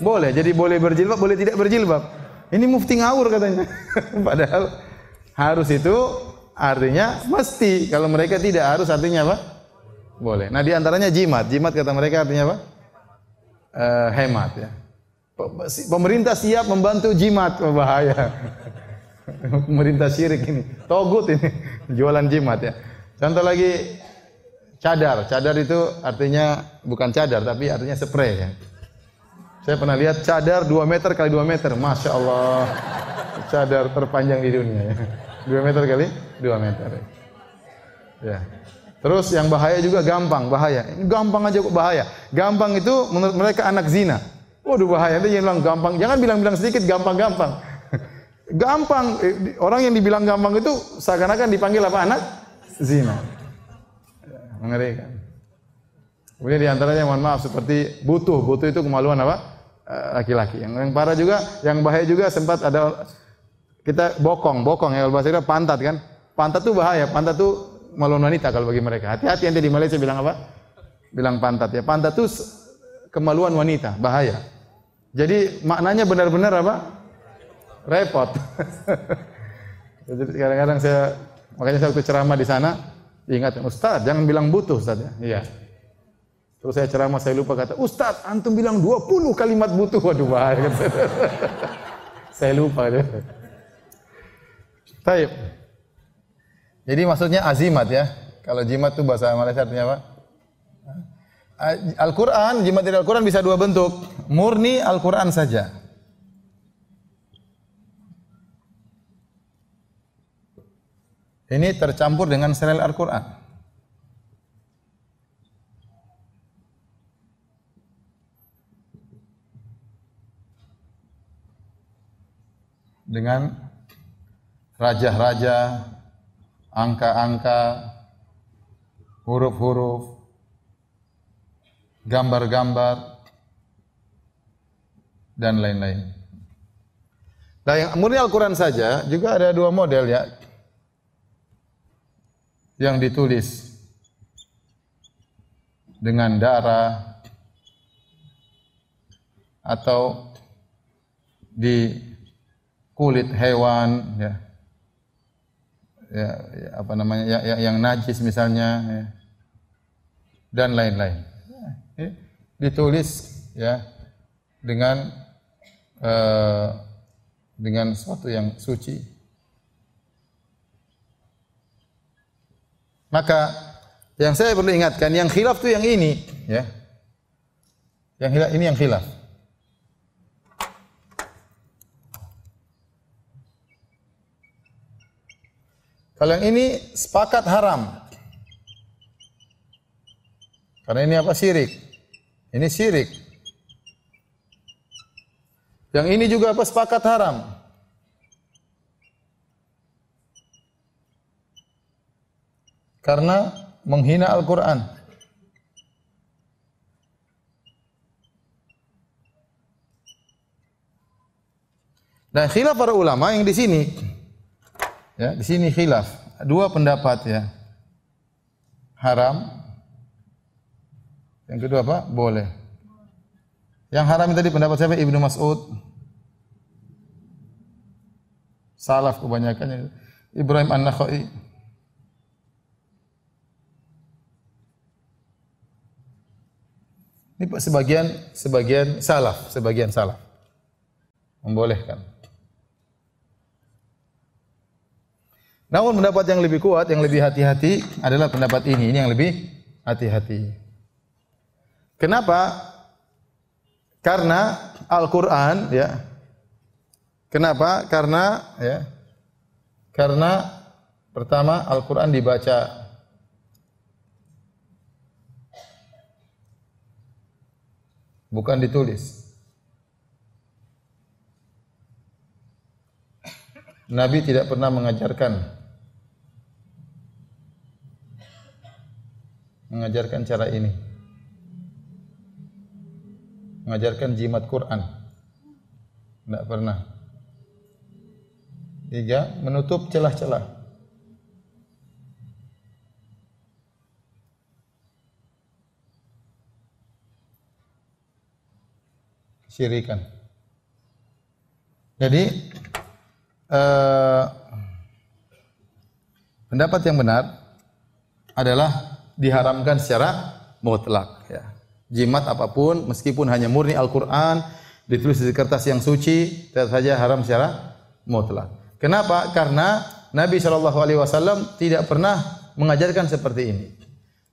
[0.00, 0.30] Boleh.
[0.32, 2.02] Jadi boleh berjilbab, boleh tidak berjilbab.
[2.52, 3.66] Ini mufti ngawur katanya.
[4.28, 4.62] Padahal
[5.34, 5.96] harus itu
[6.54, 7.90] artinya mesti.
[7.90, 9.36] Kalau mereka tidak harus artinya apa?
[10.18, 10.48] Boleh.
[10.48, 11.50] Nah, di antaranya jimat.
[11.50, 12.56] Jimat kata mereka artinya apa?
[13.74, 14.70] Uh, hemat ya.
[15.90, 18.30] Pemerintah siap membantu jimat, oh, bahaya.
[19.66, 20.62] Pemerintah syirik ini.
[20.86, 21.50] Togut ini
[21.98, 22.72] jualan jimat ya.
[23.18, 23.98] Contoh lagi
[24.78, 25.26] cadar.
[25.26, 28.48] Cadar itu artinya bukan cadar tapi artinya spray ya.
[29.64, 31.72] Saya pernah lihat cadar 2 meter kali 2 meter.
[31.74, 32.68] Masya Allah.
[33.50, 34.94] Cadar terpanjang di dunia ya.
[35.44, 36.06] 2 meter kali
[36.40, 36.88] 2 meter.
[38.24, 38.38] Ya.
[39.04, 40.80] Terus yang bahaya juga gampang, bahaya.
[41.04, 42.04] Gampang aja kok bahaya.
[42.32, 44.16] Gampang itu menurut mereka anak zina.
[44.64, 45.20] Waduh bahaya.
[45.20, 46.00] Itu yang bilang gampang.
[46.00, 47.60] Jangan bilang-bilang sedikit gampang-gampang.
[48.64, 49.20] gampang.
[49.60, 50.72] Orang yang dibilang gampang itu
[51.04, 52.20] seakan-akan dipanggil apa anak
[52.80, 53.20] zina.
[54.64, 55.20] Mengerikan.
[56.40, 58.40] Kemudian di antaranya mohon maaf seperti butuh.
[58.40, 59.60] Butuh itu kemaluan apa?
[59.84, 60.64] Eh, laki-laki.
[60.64, 63.04] Yang, yang parah juga, yang bahaya juga sempat ada
[63.84, 66.00] kita bokong, bokong ya bahasa kita pantat kan.
[66.32, 67.04] Pantat tuh bahaya.
[67.06, 69.14] Pantat tuh maluan wanita kalau bagi mereka.
[69.14, 70.32] Hati-hati nanti di Malaysia bilang apa?
[71.12, 71.84] Bilang pantat ya.
[71.84, 72.24] Pantat itu
[73.12, 74.40] kemaluan wanita, bahaya.
[75.14, 76.74] Jadi maknanya benar-benar apa?
[77.86, 78.34] Repot.
[80.08, 81.14] Jadi kadang-kadang saya
[81.54, 82.70] makanya saya waktu ceramah di sana
[83.30, 85.10] ingat Ustaz, jangan bilang butuh Ustaz ya.
[85.20, 85.40] Iya.
[86.58, 90.72] Terus saya ceramah saya lupa kata, "Ustaz, antum bilang 20 kalimat butuh." Waduh bahaya.
[92.40, 93.04] saya lupa deh.
[95.04, 95.28] Baik.
[96.88, 98.08] Jadi maksudnya azimat ya.
[98.40, 99.96] Kalau jimat itu bahasa Malaysia artinya apa?
[102.00, 103.92] Al-Quran, jimat dari Al-Quran bisa dua bentuk.
[104.32, 105.70] Murni Al-Quran saja.
[111.48, 113.22] Ini tercampur dengan sel Al-Quran.
[123.04, 123.63] Dengan
[124.84, 125.80] raja-raja,
[126.68, 127.88] angka-angka,
[129.24, 130.20] huruf-huruf,
[132.04, 133.14] gambar-gambar,
[135.40, 136.12] dan lain-lain.
[137.64, 140.28] Nah, yang murni Al-Quran saja juga ada dua model ya
[142.76, 143.72] yang ditulis
[145.96, 147.24] dengan darah
[149.64, 150.28] atau
[151.48, 151.96] di
[152.92, 154.36] kulit hewan ya
[156.14, 159.04] ya, ya apa namanya ya, ya, yang najis misalnya ya,
[160.54, 161.26] dan lain-lain.
[161.98, 162.10] Ya,
[162.62, 163.82] ditulis ya
[164.62, 165.10] dengan
[165.98, 166.78] uh,
[167.58, 169.02] dengan sesuatu yang suci.
[173.10, 173.50] Maka
[174.18, 176.62] yang saya perlu ingatkan yang khilaf itu yang ini ya.
[178.22, 179.23] Yang khilaf ini yang khilaf
[186.24, 188.00] Kalau yang ini sepakat haram.
[190.88, 191.68] Karena ini apa syirik?
[192.48, 193.12] Ini syirik.
[195.92, 197.44] Yang ini juga apa sepakat haram.
[203.04, 203.52] Karena
[203.84, 204.80] menghina Al-Quran.
[212.32, 214.13] Dan khilaf para ulama yang di sini
[215.14, 216.10] Ya, di sini khilaf.
[216.42, 217.46] Dua pendapat ya.
[218.98, 219.46] Haram.
[221.46, 221.98] Yang kedua apa?
[222.10, 222.50] Boleh.
[223.94, 224.98] Yang haram tadi pendapat siapa?
[224.98, 225.70] Ibnu Mas'ud.
[228.74, 229.88] Salaf kebanyakan
[230.34, 231.30] Ibrahim An-Nakhai.
[237.34, 240.18] Ini sebagian sebagian salaf, sebagian salaf
[241.42, 242.13] membolehkan.
[245.74, 248.94] Namun pendapat yang lebih kuat, yang lebih hati-hati adalah pendapat ini.
[248.94, 249.34] Ini yang lebih
[249.82, 250.54] hati-hati.
[251.98, 252.62] Kenapa?
[253.98, 255.98] Karena Al-Qur'an ya.
[257.26, 257.90] Kenapa?
[257.90, 258.86] Karena ya.
[259.90, 260.62] Karena
[261.10, 262.86] pertama Al-Qur'an dibaca
[268.30, 269.26] bukan ditulis.
[273.90, 275.53] Nabi tidak pernah mengajarkan
[279.74, 280.70] mengajarkan cara ini.
[283.66, 284.78] Mengajarkan jimat Quran.
[286.22, 286.78] Tidak pernah.
[288.86, 290.62] Tiga, menutup celah-celah.
[299.50, 299.98] Syirikan.
[301.98, 302.26] Jadi
[303.50, 304.24] eh,
[306.50, 307.22] pendapat yang benar
[308.34, 311.42] adalah diharamkan secara mutlak ya.
[311.92, 314.42] Jimat apa pun meskipun hanya murni Al-Qur'an
[314.88, 317.76] ditulis di kertas yang suci tetap saja haram secara
[318.08, 318.50] mutlak.
[318.80, 319.30] Kenapa?
[319.32, 322.20] Karena Nabi Shallallahu alaihi wasallam tidak pernah
[322.58, 323.66] mengajarkan seperti ini.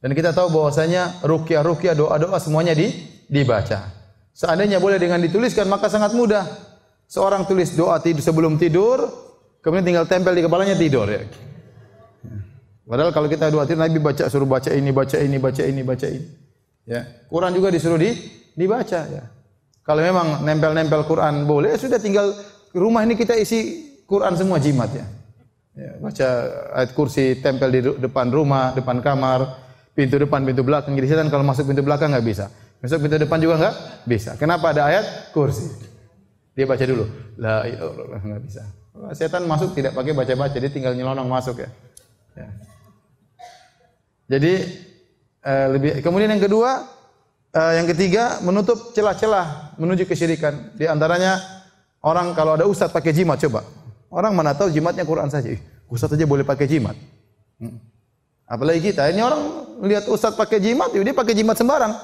[0.01, 2.89] Dan kita tahu bahwasanya rukyah-rukyah doa-doa semuanya di,
[3.29, 3.85] dibaca.
[4.33, 6.47] Seandainya boleh dengan dituliskan maka sangat mudah.
[7.05, 9.03] Seorang tulis doa tidur sebelum tidur,
[9.61, 11.21] kemudian tinggal tempel di kepalanya tidur ya.
[12.87, 16.07] Padahal kalau kita dua tidur Nabi baca suruh baca ini, baca ini, baca ini, baca
[16.09, 16.27] ini.
[16.89, 17.05] Ya.
[17.29, 18.11] Quran juga disuruh di
[18.57, 19.23] dibaca ya.
[19.81, 22.33] Kalau memang nempel-nempel Quran boleh, sudah tinggal
[22.73, 25.05] rumah ini kita isi Quran semua jimat ya.
[25.77, 26.27] ya baca
[26.77, 29.61] ayat kursi tempel di depan rumah, depan kamar,
[29.97, 30.93] pintu depan, pintu belakang.
[30.97, 32.45] Jadi setan kalau masuk pintu belakang nggak bisa.
[32.81, 33.75] Masuk pintu depan juga nggak
[34.09, 34.31] bisa.
[34.37, 35.69] Kenapa ada ayat kursi?
[36.57, 37.05] Dia baca dulu.
[37.39, 38.63] La ilaha nggak bisa.
[39.15, 41.69] Setan masuk tidak pakai baca-baca, dia tinggal nyelonong masuk ya.
[42.37, 42.47] ya.
[44.31, 44.53] Jadi
[45.43, 46.87] uh, lebih kemudian yang kedua
[47.51, 50.71] uh, yang ketiga menutup celah-celah menuju kesyirikan.
[50.79, 51.43] Di antaranya
[51.99, 53.67] orang kalau ada ustaz pakai jimat coba.
[54.07, 55.51] Orang mana tahu jimatnya Quran saja.
[55.91, 56.95] Ustaz saja boleh pakai jimat.
[57.59, 57.79] Hmm.
[58.47, 61.95] Apalagi kita, ini orang lihat ustaz pakai jimat, dia pakai jimat sembarang.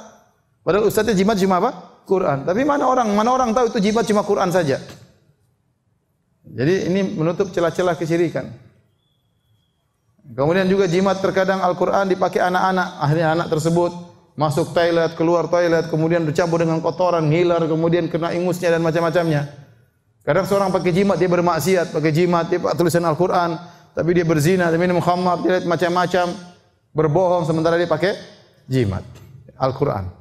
[0.63, 1.71] Padahal ustaznya jimat cuma apa?
[2.07, 2.47] Quran.
[2.47, 4.79] Tapi mana orang, mana orang tahu itu jimat cuma Quran saja.
[6.47, 8.47] Jadi ini menutup celah-celah kesyirikan.
[10.27, 12.87] Kemudian juga jimat terkadang Al-Quran dipakai anak-anak.
[12.99, 13.91] Akhirnya anak tersebut
[14.37, 19.49] masuk toilet, keluar toilet, kemudian bercampur dengan kotoran, ngiler, kemudian kena ingusnya dan macam-macamnya.
[20.21, 23.55] Kadang seorang pakai jimat dia bermaksiat, pakai jimat dia pakai tulisan Al-Quran,
[23.95, 26.35] tapi dia berzina, dia minum khamar, dia macam-macam,
[26.91, 28.13] berbohong sementara dia pakai
[28.67, 29.01] jimat
[29.57, 30.11] Al-Quran.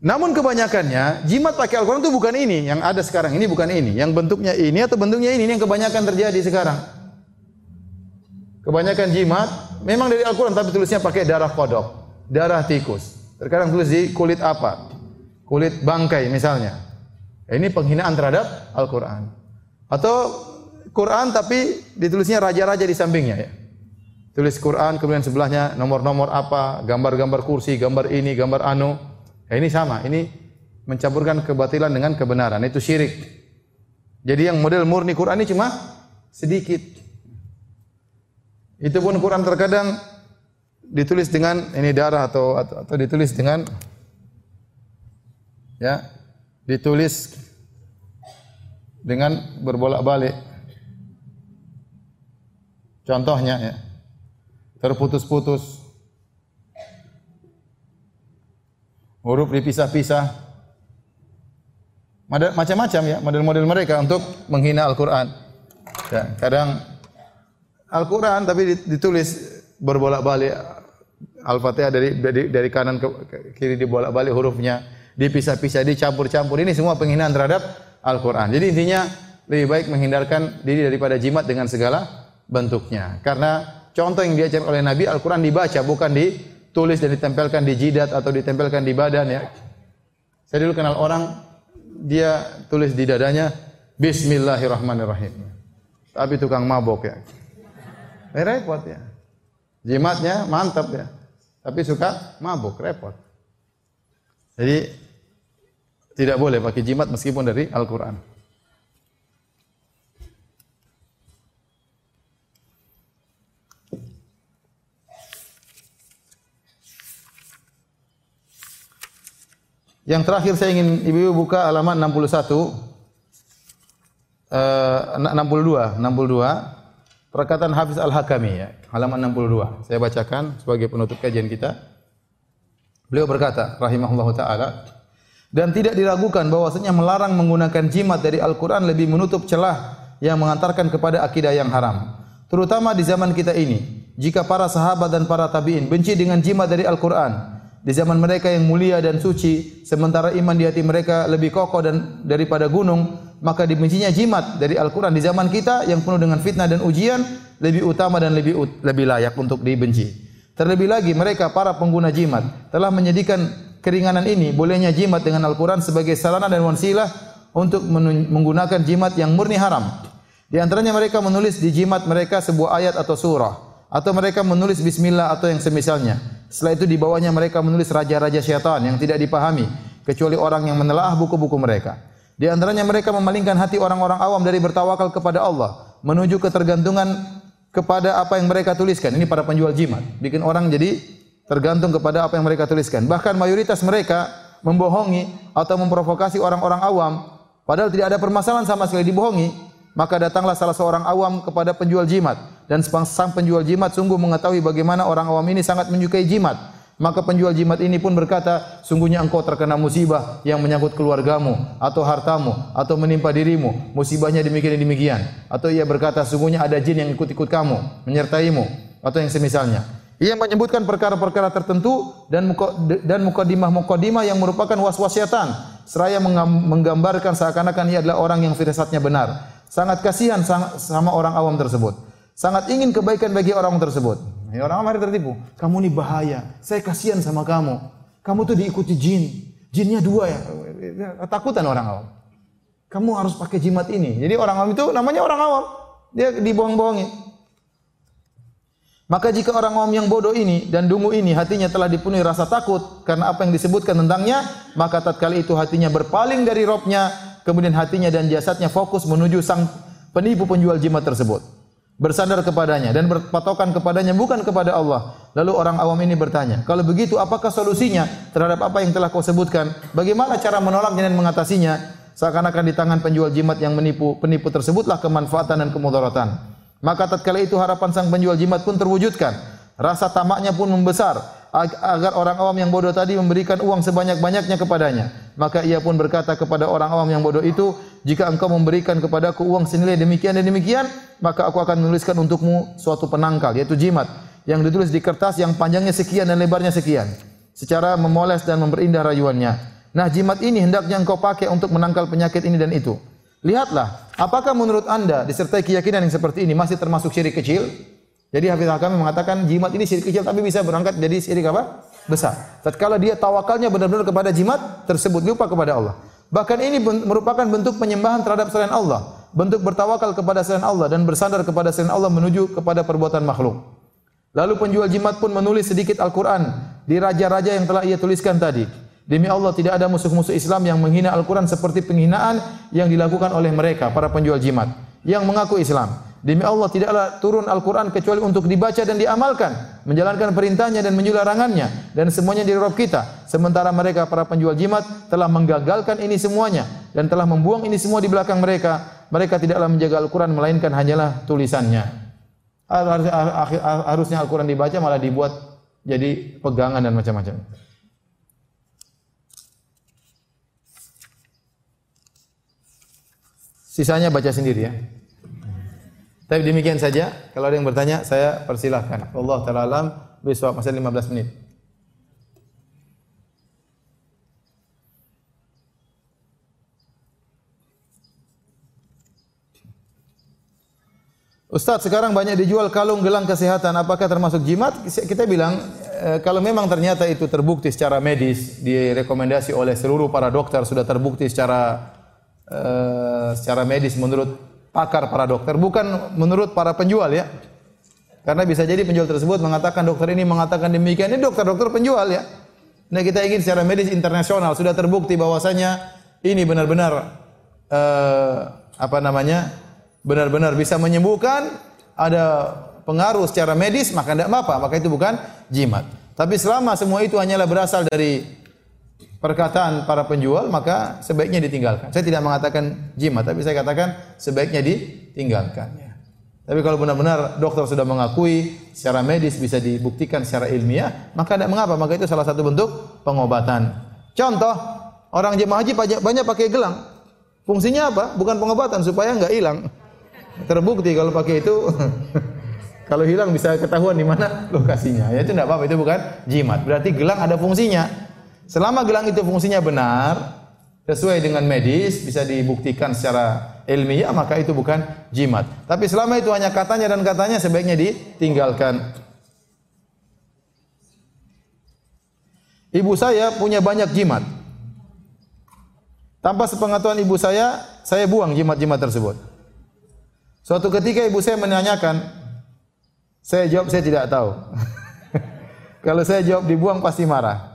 [0.00, 4.10] Namun kebanyakannya jimat pakai Al-Quran itu bukan ini yang ada sekarang ini bukan ini, yang
[4.16, 6.99] bentuknya ini atau bentuknya ini, ini yang kebanyakan terjadi sekarang.
[8.70, 9.48] Kebanyakan jimat
[9.82, 11.90] memang dari Al-Quran tapi tulisnya pakai darah kodok,
[12.30, 13.34] darah tikus.
[13.34, 14.94] Terkadang tulis di kulit apa?
[15.42, 16.78] Kulit bangkai misalnya.
[17.50, 19.26] Ini penghinaan terhadap Al-Quran.
[19.90, 20.14] Atau
[20.94, 23.50] Quran tapi ditulisnya raja-raja di sampingnya ya.
[24.38, 28.94] Tulis Quran kemudian sebelahnya nomor-nomor apa, gambar-gambar kursi, gambar ini, gambar anu.
[29.50, 30.30] Ya, ini sama, ini
[30.86, 32.62] mencampurkan kebatilan dengan kebenaran.
[32.62, 33.18] Itu syirik.
[34.22, 35.74] Jadi yang model murni Quran ini cuma
[36.30, 36.99] sedikit.
[38.80, 40.00] Itu pun Quran terkadang
[40.80, 43.62] ditulis dengan ini darah atau atau, atau ditulis dengan
[45.76, 46.08] ya
[46.64, 47.36] ditulis
[49.04, 50.32] dengan berbolak-balik.
[53.04, 53.74] Contohnya ya.
[54.80, 55.82] Terputus-putus.
[59.20, 60.48] Huruf dipisah-pisah.
[62.30, 65.28] Macam-macam ya model-model mereka untuk menghina Al-Qur'an.
[66.08, 66.78] Ya, kadang
[67.90, 70.54] Al-Quran tapi ditulis berbolak-balik
[71.40, 73.08] Al-Fatihah dari, dari dari kanan ke
[73.56, 74.84] kiri dibolak-balik hurufnya,
[75.16, 76.60] dipisah-pisah, dicampur-campur.
[76.60, 77.60] Ini semua penghinaan terhadap
[78.00, 78.52] Al-Quran.
[78.52, 79.04] Jadi intinya
[79.50, 83.18] lebih baik menghindarkan diri daripada jimat dengan segala bentuknya.
[83.24, 88.30] Karena contoh yang diajarkan oleh Nabi Al-Quran dibaca bukan ditulis dan ditempelkan di jidat atau
[88.30, 89.42] ditempelkan di badan ya.
[90.46, 91.40] Saya dulu kenal orang
[92.06, 93.52] dia tulis di dadanya
[94.00, 95.34] Bismillahirrahmanirrahim.
[96.16, 97.16] Tapi tukang mabok ya.
[98.30, 99.00] Eh, repot ya.
[99.82, 101.10] Jimatnya mantap ya.
[101.60, 103.12] Tapi suka mabuk, repot.
[104.54, 104.86] Jadi
[106.14, 108.16] tidak boleh pakai jimat meskipun dari Al-Qur'an.
[120.10, 122.50] Yang terakhir saya ingin ibu-ibu buka halaman 61
[124.50, 126.79] uh, 62 62
[127.30, 129.86] Perkataan Hafiz Al-Hakami ya, halaman 62.
[129.86, 131.78] Saya bacakan sebagai penutup kajian kita.
[133.06, 134.68] Beliau berkata, rahimahullah taala,
[135.50, 141.22] Dan tidak diragukan bahwasanya melarang menggunakan jimat dari Al-Qur'an lebih menutup celah yang mengantarkan kepada
[141.22, 142.18] akidah yang haram.
[142.50, 146.82] Terutama di zaman kita ini, jika para sahabat dan para tabi'in benci dengan jimat dari
[146.82, 151.78] Al-Qur'an, di zaman mereka yang mulia dan suci, sementara iman di hati mereka lebih kokoh
[151.78, 156.68] dan daripada gunung, maka dibencinya jimat dari Al-Qur'an di zaman kita yang penuh dengan fitnah
[156.68, 157.24] dan ujian
[157.60, 160.28] lebih utama dan lebih lebih layak untuk dibenci.
[160.56, 163.48] Terlebih lagi mereka para pengguna jimat telah menjadikan
[163.80, 167.08] keringanan ini bolehnya jimat dengan Al-Quran sebagai sarana dan wasilah
[167.56, 167.80] untuk
[168.28, 169.88] menggunakan jimat yang murni haram.
[170.52, 173.54] Di antaranya mereka menulis di jimat mereka sebuah ayat atau surah
[173.90, 176.20] atau mereka menulis bismillah atau yang semisalnya.
[176.50, 179.64] Setelah itu di bawahnya mereka menulis raja-raja syaitan yang tidak dipahami
[180.02, 182.09] kecuali orang yang menelaah buku-buku mereka.
[182.40, 187.20] Di antaranya mereka memalingkan hati orang-orang awam dari bertawakal kepada Allah menuju ketergantungan
[187.68, 189.12] kepada apa yang mereka tuliskan.
[189.12, 190.96] Ini para penjual jimat, bikin orang jadi
[191.44, 193.04] tergantung kepada apa yang mereka tuliskan.
[193.04, 194.32] Bahkan mayoritas mereka
[194.64, 197.12] membohongi atau memprovokasi orang-orang awam
[197.68, 199.68] padahal tidak ada permasalahan sama sekali dibohongi.
[199.92, 205.04] Maka datanglah salah seorang awam kepada penjual jimat dan sang penjual jimat sungguh mengetahui bagaimana
[205.04, 206.56] orang awam ini sangat menyukai jimat.
[207.00, 212.52] Maka penjual jimat ini pun berkata, sungguhnya engkau terkena musibah yang menyangkut keluargamu atau hartamu
[212.76, 213.96] atau menimpa dirimu.
[213.96, 215.20] Musibahnya demikian dan demikian.
[215.48, 218.68] Atau ia berkata, sungguhnya ada jin yang ikut-ikut kamu, menyertaimu
[219.00, 219.80] atau yang semisalnya.
[220.20, 222.52] Ia menyebutkan perkara-perkara tertentu dan
[223.08, 225.56] dan mukadimah-mukadimah yang merupakan was-was syaitan
[225.88, 229.48] seraya menggambarkan seakan-akan ia adalah orang yang firasatnya benar.
[229.72, 230.44] Sangat kasihan
[230.76, 231.96] sama orang awam tersebut.
[232.36, 234.20] Sangat ingin kebaikan bagi orang tersebut.
[234.50, 235.32] Ya, orang awam hari tertipu.
[235.54, 236.42] Kamu ini bahaya.
[236.58, 237.78] Saya kasihan sama kamu.
[238.26, 239.22] Kamu tuh diikuti jin.
[239.70, 240.40] Jinnya dua ya.
[241.30, 242.06] Takutan orang awam.
[242.90, 244.18] Kamu harus pakai jimat ini.
[244.18, 245.64] Jadi orang awam itu namanya orang awam.
[246.10, 247.30] Dia dibohong-bohongin.
[249.10, 253.02] Maka jika orang awam yang bodoh ini dan dungu ini hatinya telah dipenuhi rasa takut
[253.02, 254.46] karena apa yang disebutkan tentangnya,
[254.78, 257.10] maka tatkala itu hatinya berpaling dari Robnya,
[257.42, 259.66] kemudian hatinya dan jasadnya fokus menuju sang
[260.14, 261.42] penipu penjual jimat tersebut.
[262.00, 265.20] Bersandar kepadanya dan berpatokan kepadanya bukan kepada Allah.
[265.36, 269.68] Lalu orang awam ini bertanya, kalau begitu apakah solusinya terhadap apa yang telah kau sebutkan?
[269.92, 272.00] Bagaimana cara menolaknya dan mengatasinya?
[272.16, 276.40] Seakan-akan di tangan penjual jimat yang menipu penipu tersebutlah kemanfaatan dan kemudaratan.
[276.80, 279.36] Maka tatkala itu harapan sang penjual jimat pun terwujudkan.
[279.76, 281.20] Rasa tamaknya pun membesar
[281.52, 285.12] agar orang awam yang bodoh tadi memberikan uang sebanyak-banyaknya kepadanya.
[285.36, 289.68] Maka ia pun berkata kepada orang awam yang bodoh itu, "Jika engkau memberikan kepadaku uang
[289.68, 290.88] senilai demikian dan demikian,
[291.20, 294.08] maka aku akan menuliskan untukmu suatu penangkal yaitu jimat
[294.48, 297.06] yang ditulis di kertas yang panjangnya sekian dan lebarnya sekian,
[297.52, 299.52] secara memoles dan memperindah rayuannya.
[299.92, 302.96] Nah, jimat ini hendaknya engkau pakai untuk menangkal penyakit ini dan itu."
[303.40, 307.64] Lihatlah, apakah menurut Anda disertai keyakinan yang seperti ini masih termasuk syirik kecil?
[308.30, 311.88] Jadi Hafiz Hakami mengatakan jimat ini syirik kecil tapi bisa berangkat jadi syirik apa?
[312.04, 312.60] Besar.
[312.60, 315.96] Tatkala dia tawakalnya benar-benar kepada jimat tersebut lupa kepada Allah.
[316.30, 321.42] Bahkan ini merupakan bentuk penyembahan terhadap selain Allah, bentuk bertawakal kepada selain Allah dan bersandar
[321.42, 323.58] kepada selain Allah menuju kepada perbuatan makhluk.
[324.30, 326.54] Lalu penjual jimat pun menulis sedikit Al-Qur'an
[326.86, 328.62] di raja-raja yang telah ia tuliskan tadi.
[329.02, 332.38] Demi Allah tidak ada musuh-musuh Islam yang menghina Al-Quran seperti penghinaan
[332.70, 334.70] yang dilakukan oleh mereka, para penjual jimat,
[335.02, 336.09] yang mengaku Islam.
[336.20, 341.96] Demi Allah tidaklah turun Al-Quran kecuali untuk dibaca dan diamalkan, menjalankan perintahnya dan menjauhi larangannya,
[341.96, 343.24] dan semuanya di Rabb kita.
[343.24, 348.12] Sementara mereka para penjual jimat telah menggagalkan ini semuanya dan telah membuang ini semua di
[348.12, 349.00] belakang mereka.
[349.08, 351.88] Mereka tidaklah menjaga Al-Quran melainkan hanyalah tulisannya.
[353.88, 355.32] Harusnya Al-Quran dibaca malah dibuat
[355.88, 357.40] jadi pegangan dan macam-macam.
[363.64, 364.99] Sisanya baca sendiri ya.
[366.30, 367.10] Tapi demikian saja.
[367.34, 369.10] Kalau ada yang bertanya, saya persilahkan.
[369.10, 369.86] Allah taala alam.
[370.22, 371.26] Besok masih 15 menit.
[381.50, 384.70] Ustadz sekarang banyak dijual kalung gelang kesehatan apakah termasuk jimat?
[384.86, 385.58] Kita bilang
[385.98, 391.26] e, kalau memang ternyata itu terbukti secara medis direkomendasi oleh seluruh para dokter sudah terbukti
[391.26, 391.90] secara
[392.46, 397.26] uh, secara medis menurut pakar para dokter, bukan menurut para penjual ya.
[398.20, 402.22] Karena bisa jadi penjual tersebut mengatakan dokter ini mengatakan demikian, ini dokter-dokter penjual ya.
[402.90, 405.94] Nah kita ingin secara medis internasional sudah terbukti bahwasanya
[406.26, 407.16] ini benar-benar
[407.70, 408.38] uh,
[408.76, 409.54] apa namanya
[410.02, 411.54] benar-benar bisa menyembuhkan
[411.94, 415.14] ada pengaruh secara medis maka tidak apa maka itu bukan
[415.48, 415.86] jimat.
[416.18, 418.26] Tapi selama semua itu hanyalah berasal dari
[419.20, 421.92] perkataan para penjual maka sebaiknya ditinggalkan.
[421.92, 425.68] Saya tidak mengatakan jimat, tapi saya katakan sebaiknya ditinggalkan.
[425.76, 425.92] Ya.
[426.48, 431.78] Tapi kalau benar-benar dokter sudah mengakui secara medis bisa dibuktikan secara ilmiah, maka tidak mengapa,
[431.78, 432.68] maka itu salah satu bentuk
[433.06, 433.70] pengobatan.
[434.18, 434.80] Contoh,
[435.10, 436.86] Orang jemaah haji banyak, banyak pakai gelang.
[437.42, 438.14] Fungsinya apa?
[438.14, 439.66] Bukan pengobatan supaya nggak hilang.
[440.46, 441.54] Terbukti kalau pakai itu
[442.90, 445.10] kalau hilang bisa ketahuan di mana lokasinya.
[445.10, 445.98] Ya itu tidak apa-apa, itu bukan
[446.30, 446.62] jimat.
[446.62, 448.09] Berarti gelang ada fungsinya.
[448.50, 450.42] Selama gelang itu fungsinya benar,
[450.82, 454.82] sesuai dengan medis, bisa dibuktikan secara ilmiah, maka itu bukan
[455.14, 455.46] jimat.
[455.70, 458.90] Tapi selama itu hanya katanya dan katanya sebaiknya ditinggalkan.
[462.74, 464.26] Ibu saya punya banyak jimat.
[466.18, 469.14] Tanpa sepengetahuan ibu saya, saya buang jimat-jimat tersebut.
[470.42, 472.02] Suatu ketika ibu saya menanyakan,
[473.22, 474.34] saya jawab saya tidak tahu.
[475.86, 477.49] Kalau saya jawab dibuang pasti marah.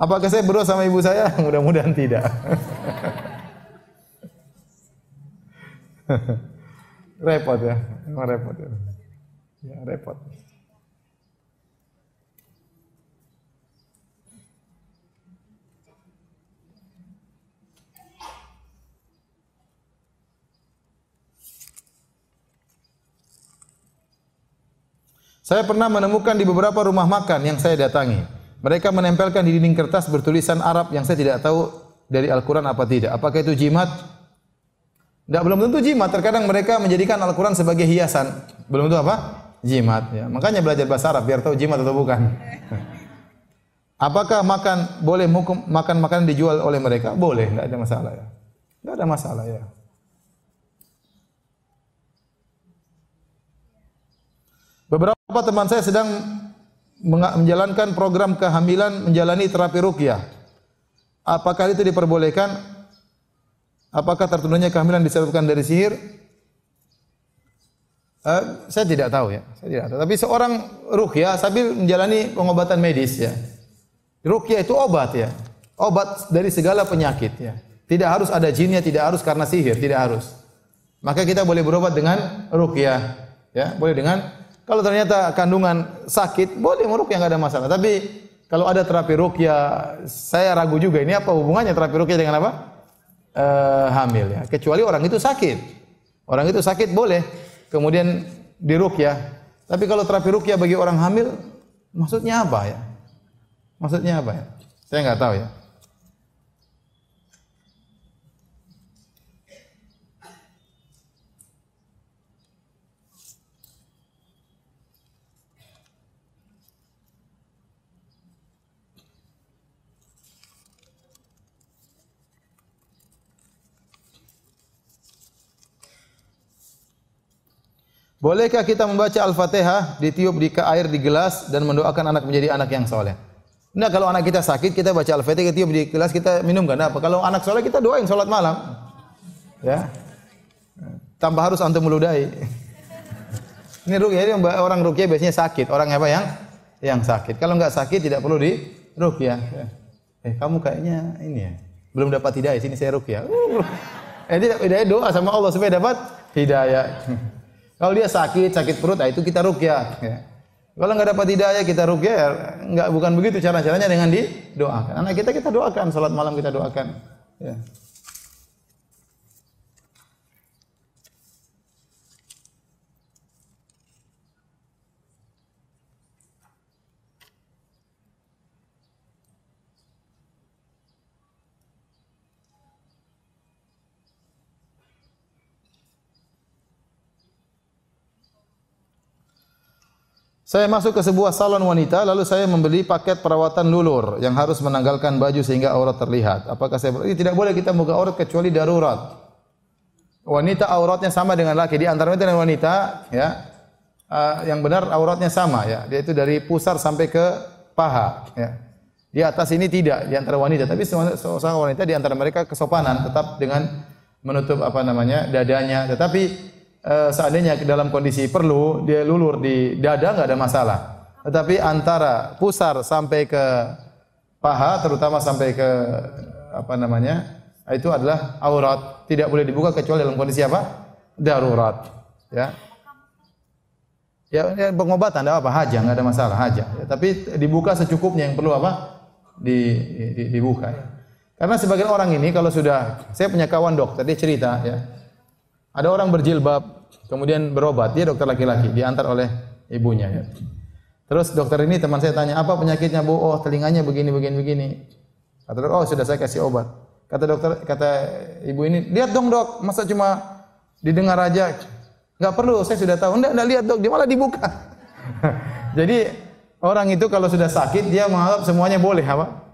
[0.00, 1.28] Apakah saya berdosa sama ibu saya?
[1.44, 2.24] Mudah-mudahan tidak.
[7.20, 7.76] repot ya,
[8.08, 8.72] memang repot ya.
[9.60, 10.16] Ya repot.
[25.44, 28.39] Saya pernah menemukan di beberapa rumah makan yang saya datangi.
[28.60, 31.72] Mereka menempelkan di dinding kertas bertulisan Arab yang saya tidak tahu
[32.12, 33.16] dari Al-Quran apa tidak.
[33.16, 33.88] Apakah itu jimat?
[35.24, 36.12] Tidak, belum tentu jimat.
[36.12, 38.28] Terkadang mereka menjadikan Al-Quran sebagai hiasan.
[38.68, 39.16] Belum tentu apa?
[39.64, 40.12] Jimat.
[40.12, 40.28] Ya.
[40.28, 42.20] Makanya belajar bahasa Arab biar tahu jimat atau bukan.
[44.00, 45.28] Apakah makan boleh
[45.68, 47.12] makan makanan dijual oleh mereka?
[47.12, 48.26] Boleh, tidak ada masalah ya.
[48.80, 49.62] Tidak ada masalah ya.
[54.88, 56.08] Beberapa teman saya sedang
[57.00, 60.20] menjalankan program kehamilan menjalani terapi rukyah.
[61.24, 62.60] Apakah itu diperbolehkan?
[63.90, 65.96] Apakah tertundanya kehamilan disebabkan dari sihir?
[68.20, 69.98] Uh, saya tidak tahu ya, saya tidak tahu.
[70.04, 70.52] Tapi seorang
[70.92, 73.32] rukyah sambil menjalani pengobatan medis ya.
[74.20, 75.32] Rukyah itu obat ya,
[75.80, 77.56] obat dari segala penyakit ya.
[77.88, 80.36] Tidak harus ada jinnya, tidak harus karena sihir, tidak harus.
[81.00, 83.00] Maka kita boleh berobat dengan rukyah,
[83.56, 84.39] ya, boleh dengan
[84.70, 87.66] kalau ternyata kandungan sakit, boleh merukyah nggak ada masalah.
[87.66, 88.06] Tapi
[88.46, 92.50] kalau ada terapi rukyah, saya ragu juga ini apa hubungannya terapi rukyah dengan apa?
[93.34, 93.46] E,
[93.90, 94.46] hamil ya.
[94.46, 95.58] Kecuali orang itu sakit.
[96.22, 97.18] Orang itu sakit boleh
[97.66, 98.22] kemudian
[98.62, 99.18] dirukyah.
[99.66, 101.34] Tapi kalau terapi rukyah bagi orang hamil,
[101.90, 102.78] maksudnya apa ya?
[103.82, 104.44] Maksudnya apa ya?
[104.86, 105.46] Saya nggak tahu ya.
[128.20, 132.68] Bolehkah kita membaca Al-Fatihah ditiup di ke air di gelas dan mendoakan anak menjadi anak
[132.68, 133.16] yang soleh?
[133.72, 137.00] Nah kalau anak kita sakit kita baca Al-Fatihah tiup di gelas kita minum kan apa?
[137.00, 138.76] Kalau anak soleh kita doain sholat malam.
[139.64, 139.88] Ya.
[141.16, 142.28] Tanpa harus antum meludahi.
[143.88, 145.72] Ini rukyah ini orang rukyah biasanya sakit.
[145.72, 146.24] Orang apa yang
[146.84, 147.40] yang sakit.
[147.40, 148.52] Kalau enggak sakit tidak perlu di
[149.00, 149.40] rukyah.
[149.40, 149.66] Ya.
[150.28, 151.52] Eh kamu kayaknya ini ya.
[151.96, 153.24] Belum dapat hidayah sini saya rukyah.
[153.24, 153.64] Uh.
[154.28, 155.96] Eh dia doa sama Allah supaya dapat
[156.36, 157.00] hidayah.
[157.80, 160.04] Kalau dia sakit, sakit perut, nah itu kita rukyah.
[160.04, 160.16] Ya.
[160.76, 162.28] Kalau nggak dapat hidayah kita rukyah, ya,
[162.60, 164.94] nggak bukan begitu cara caranya dengan didoakan.
[165.00, 166.92] Anak kita kita doakan, salat malam kita doakan.
[167.40, 167.56] Ya.
[190.50, 195.14] Saya masuk ke sebuah salon wanita, lalu saya membeli paket perawatan lulur yang harus menanggalkan
[195.22, 196.50] baju sehingga aurat terlihat.
[196.50, 199.14] Apakah saya ini tidak boleh kita buka aurat kecuali darurat.
[200.26, 202.74] Wanita auratnya sama dengan laki di antara wanita dan wanita,
[203.14, 203.28] ya.
[204.10, 205.86] Uh, yang benar auratnya sama ya.
[205.86, 207.26] Dia itu dari pusar sampai ke
[207.78, 208.50] paha, ya.
[209.14, 213.38] Di atas ini tidak di antara wanita, tapi seorang wanita di antara mereka kesopanan tetap
[213.38, 213.86] dengan
[214.26, 216.49] menutup apa namanya dadanya, tetapi
[216.80, 220.78] e, seandainya dalam kondisi perlu dia lulur di dada nggak ada masalah.
[221.20, 223.44] Tetapi antara pusar sampai ke
[224.40, 225.68] paha, terutama sampai ke
[226.56, 230.90] apa namanya, itu adalah aurat, tidak boleh dibuka kecuali dalam kondisi apa?
[231.14, 231.86] Darurat.
[232.32, 232.56] Ya.
[234.30, 236.64] Ya, ya pengobatan tidak apa, haja nggak ada masalah, haja.
[236.78, 239.02] Ya, tapi dibuka secukupnya yang perlu apa?
[239.36, 239.58] Di,
[240.14, 240.70] di, dibuka.
[240.70, 240.84] Ya.
[241.36, 244.76] Karena sebagian orang ini kalau sudah, saya punya kawan dokter, dia cerita ya,
[245.70, 249.30] ada orang berjilbab, kemudian berobat, dia dokter laki-laki, diantar oleh
[249.70, 250.10] ibunya.
[250.10, 250.22] Ya.
[251.10, 253.14] Terus dokter ini teman saya tanya, apa penyakitnya bu?
[253.14, 254.68] Oh telinganya begini, begini, begini.
[255.46, 256.70] Kata dokter, oh sudah saya kasih obat.
[257.10, 257.90] Kata dokter, kata
[258.46, 260.38] ibu ini, lihat dong dok, masa cuma
[260.78, 261.58] didengar aja?
[262.22, 263.18] Enggak perlu, saya sudah tahu.
[263.18, 264.46] Enggak, enggak lihat dok, dia malah dibuka.
[265.78, 265.98] Jadi
[266.62, 269.50] orang itu kalau sudah sakit dia menganggap semuanya boleh apa?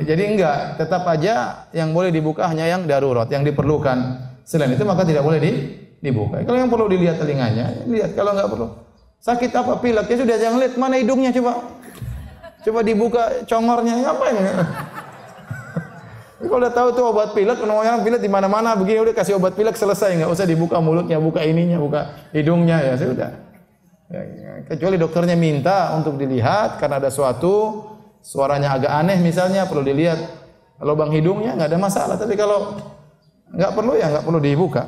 [0.00, 4.28] Jadi enggak, tetap aja yang boleh dibuka hanya yang darurat, yang diperlukan.
[4.48, 5.52] Selain itu maka tidak boleh di,
[6.00, 6.40] dibuka.
[6.40, 8.16] Kalau yang perlu dilihat telinganya, lihat.
[8.16, 8.66] Kalau enggak perlu.
[9.20, 10.08] Sakit apa pilek?
[10.08, 11.68] Ya sudah jangan lihat mana hidungnya coba.
[12.64, 14.36] Coba dibuka congornya, ngapain?
[16.38, 19.74] Kalau udah tahu tuh obat pilek, namanya pilek di mana-mana begini udah kasih obat pilek
[19.74, 23.30] selesai, nggak usah dibuka mulutnya, buka ininya, buka hidungnya ya sudah.
[24.08, 24.50] Ya, ya.
[24.70, 27.84] Kecuali dokternya minta untuk dilihat karena ada suatu
[28.22, 30.16] suaranya agak aneh misalnya perlu dilihat
[30.80, 32.14] lubang hidungnya nggak ada masalah.
[32.16, 32.78] Tapi kalau
[33.52, 34.84] nggak perlu ya nggak perlu dibuka.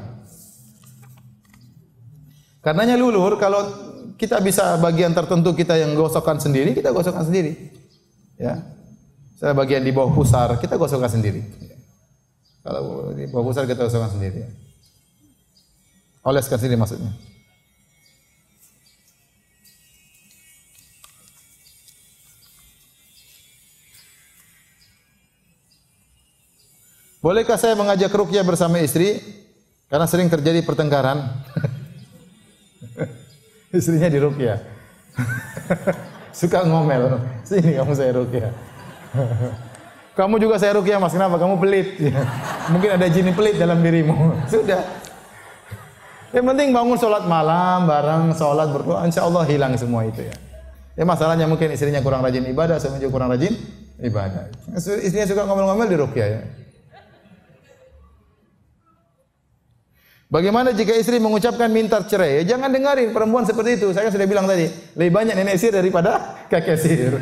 [2.61, 3.65] Karenanya lulur kalau
[4.21, 7.57] kita bisa bagian tertentu kita yang gosokkan sendiri, kita gosokkan sendiri.
[8.37, 8.61] Ya.
[9.41, 11.41] Saya bagian di bawah pusar, kita gosokkan sendiri.
[12.61, 14.45] Kalau di bawah pusar kita gosokkan sendiri.
[16.21, 17.30] Oleskan sendiri maksudnya.
[27.21, 29.21] Bolehkah saya mengajak rukyah bersama istri?
[29.93, 31.21] Karena sering terjadi pertengkaran.
[33.77, 34.57] Istrinya di rukyah.
[36.41, 37.21] Suka ngomel.
[37.45, 38.49] Sini kamu saya rukyah.
[40.19, 41.37] kamu juga saya rukyah mas, kenapa?
[41.37, 42.01] Kamu pelit.
[42.73, 44.41] Mungkin ada jin pelit dalam dirimu.
[44.49, 44.81] Sudah.
[46.33, 50.35] Yang penting bangun sholat malam, bareng sholat berdoa, insya Allah hilang semua itu ya.
[50.95, 53.53] Ya masalahnya mungkin istrinya kurang rajin ibadah, suaminya juga kurang rajin
[54.01, 54.47] ibadah.
[54.79, 56.43] Istrinya suka ngomel-ngomel di rukyah ya.
[60.31, 62.39] Bagaimana jika istri mengucapkan minta cerai?
[62.47, 63.91] Ya, jangan dengarin perempuan seperti itu.
[63.91, 67.19] Saya sudah bilang tadi, lebih banyak nenek sihir daripada kakek sihir.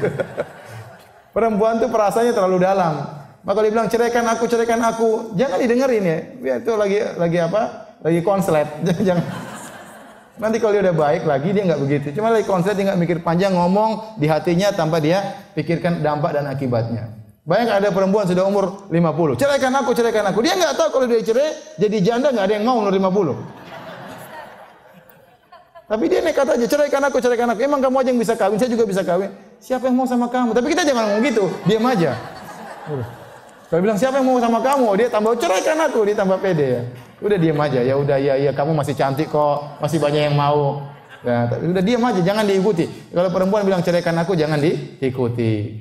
[1.37, 3.09] perempuan itu perasaannya terlalu dalam.
[3.49, 5.33] Maka dia bilang ceraikan aku, ceraikan aku.
[5.41, 6.19] Jangan didengerin ya.
[6.37, 7.63] Ya itu lagi lagi apa?
[8.05, 8.69] Lagi konslet.
[9.09, 9.25] Jangan.
[10.37, 12.07] Nanti kalau dia udah baik lagi dia nggak begitu.
[12.13, 16.45] Cuma lagi konslet dia nggak mikir panjang ngomong di hatinya tanpa dia pikirkan dampak dan
[16.45, 17.18] akibatnya.
[17.49, 19.41] Bayang ada perempuan sudah umur 50.
[19.41, 20.45] Ceraikan aku, ceraikan aku.
[20.45, 23.33] Dia nggak tahu kalau dia cerai jadi janda nggak ada yang mau umur 50.
[25.89, 27.65] Tapi dia nekat aja, ceraikan aku, ceraikan aku.
[27.65, 29.33] Emang kamu aja yang bisa kawin, saya juga bisa kawin.
[29.65, 30.53] Siapa yang mau sama kamu?
[30.53, 32.13] Tapi kita jangan ngomong gitu, diam aja.
[33.73, 36.85] Kalau bilang siapa yang mau sama kamu, dia tambah ceraikan aku, dia tambah pede ya.
[37.25, 40.85] Udah diam aja, ya udah ya ya kamu masih cantik kok, masih banyak yang mau.
[41.25, 43.09] Nah, udah diam aja, jangan diikuti.
[43.09, 45.81] Kalau perempuan bilang ceraikan aku, jangan diikuti.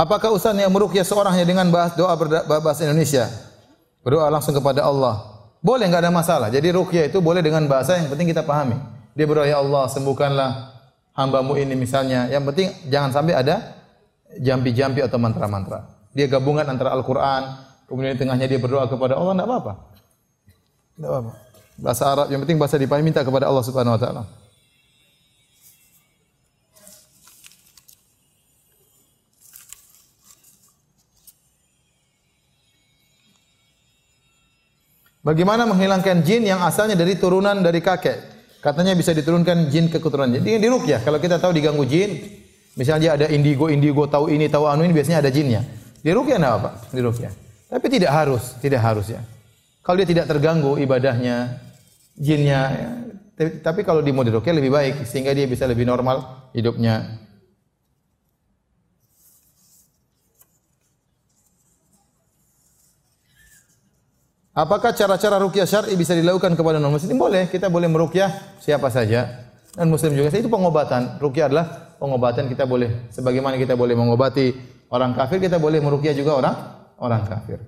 [0.00, 3.28] Apakah Ustaz yang meruqyah seorang yang dengan bahas doa berbahasa Indonesia?
[4.00, 5.44] Berdoa langsung kepada Allah.
[5.60, 6.48] Boleh enggak ada masalah.
[6.48, 8.80] Jadi ruqyah itu boleh dengan bahasa yang penting kita pahami.
[9.12, 10.50] Dia berdoa ya Allah sembuhkanlah
[11.12, 12.32] hambamu ini misalnya.
[12.32, 13.76] Yang penting jangan sampai ada
[14.40, 15.84] jampi-jampi atau mantra-mantra.
[16.16, 19.72] Dia gabungan antara Al-Qur'an, kemudian di tengahnya dia berdoa kepada Allah enggak apa-apa.
[20.96, 21.32] Enggak apa-apa.
[21.76, 24.24] Bahasa Arab yang penting bahasa dipahami minta kepada Allah Subhanahu wa taala.
[35.20, 38.40] Bagaimana menghilangkan jin yang asalnya dari turunan dari kakek?
[38.64, 40.32] Katanya bisa diturunkan jin ke keturunan.
[40.32, 41.00] Jadi di ya.
[41.04, 42.40] Kalau kita tahu diganggu jin,
[42.76, 45.60] misalnya ada indigo, indigo tahu ini, tahu anu ini biasanya ada jinnya.
[46.00, 46.70] Di rukyah enggak apa?
[46.88, 47.32] Di rukyah.
[47.68, 49.20] Tapi tidak harus, tidak harus ya.
[49.84, 51.60] Kalau dia tidak terganggu ibadahnya,
[52.16, 52.88] jinnya, ya.
[53.60, 57.19] tapi kalau di mode rukyah lebih baik sehingga dia bisa lebih normal hidupnya.
[64.50, 67.14] Apakah cara-cara rukyah syar'i bisa dilakukan kepada non muslim?
[67.14, 69.46] Boleh, kita boleh merukyah siapa saja.
[69.78, 70.34] Dan muslim juga.
[70.34, 71.22] Itu pengobatan.
[71.22, 74.50] Rukyah adalah pengobatan kita boleh sebagaimana kita boleh mengobati
[74.90, 76.54] orang kafir, kita boleh merukyah juga orang
[76.98, 77.62] orang kafir.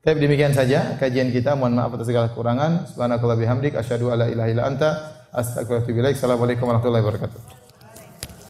[0.00, 1.58] Tapi demikian saja kajian kita.
[1.58, 2.86] Mohon maaf atas segala kekurangan.
[2.94, 4.90] Subhanakallah bihamdik asyhadu alla ilaha illa anta
[5.34, 6.14] astaghfiruka wa atubu ilaik.
[6.14, 7.69] Assalamualaikum warahmatullahi wabarakatuh.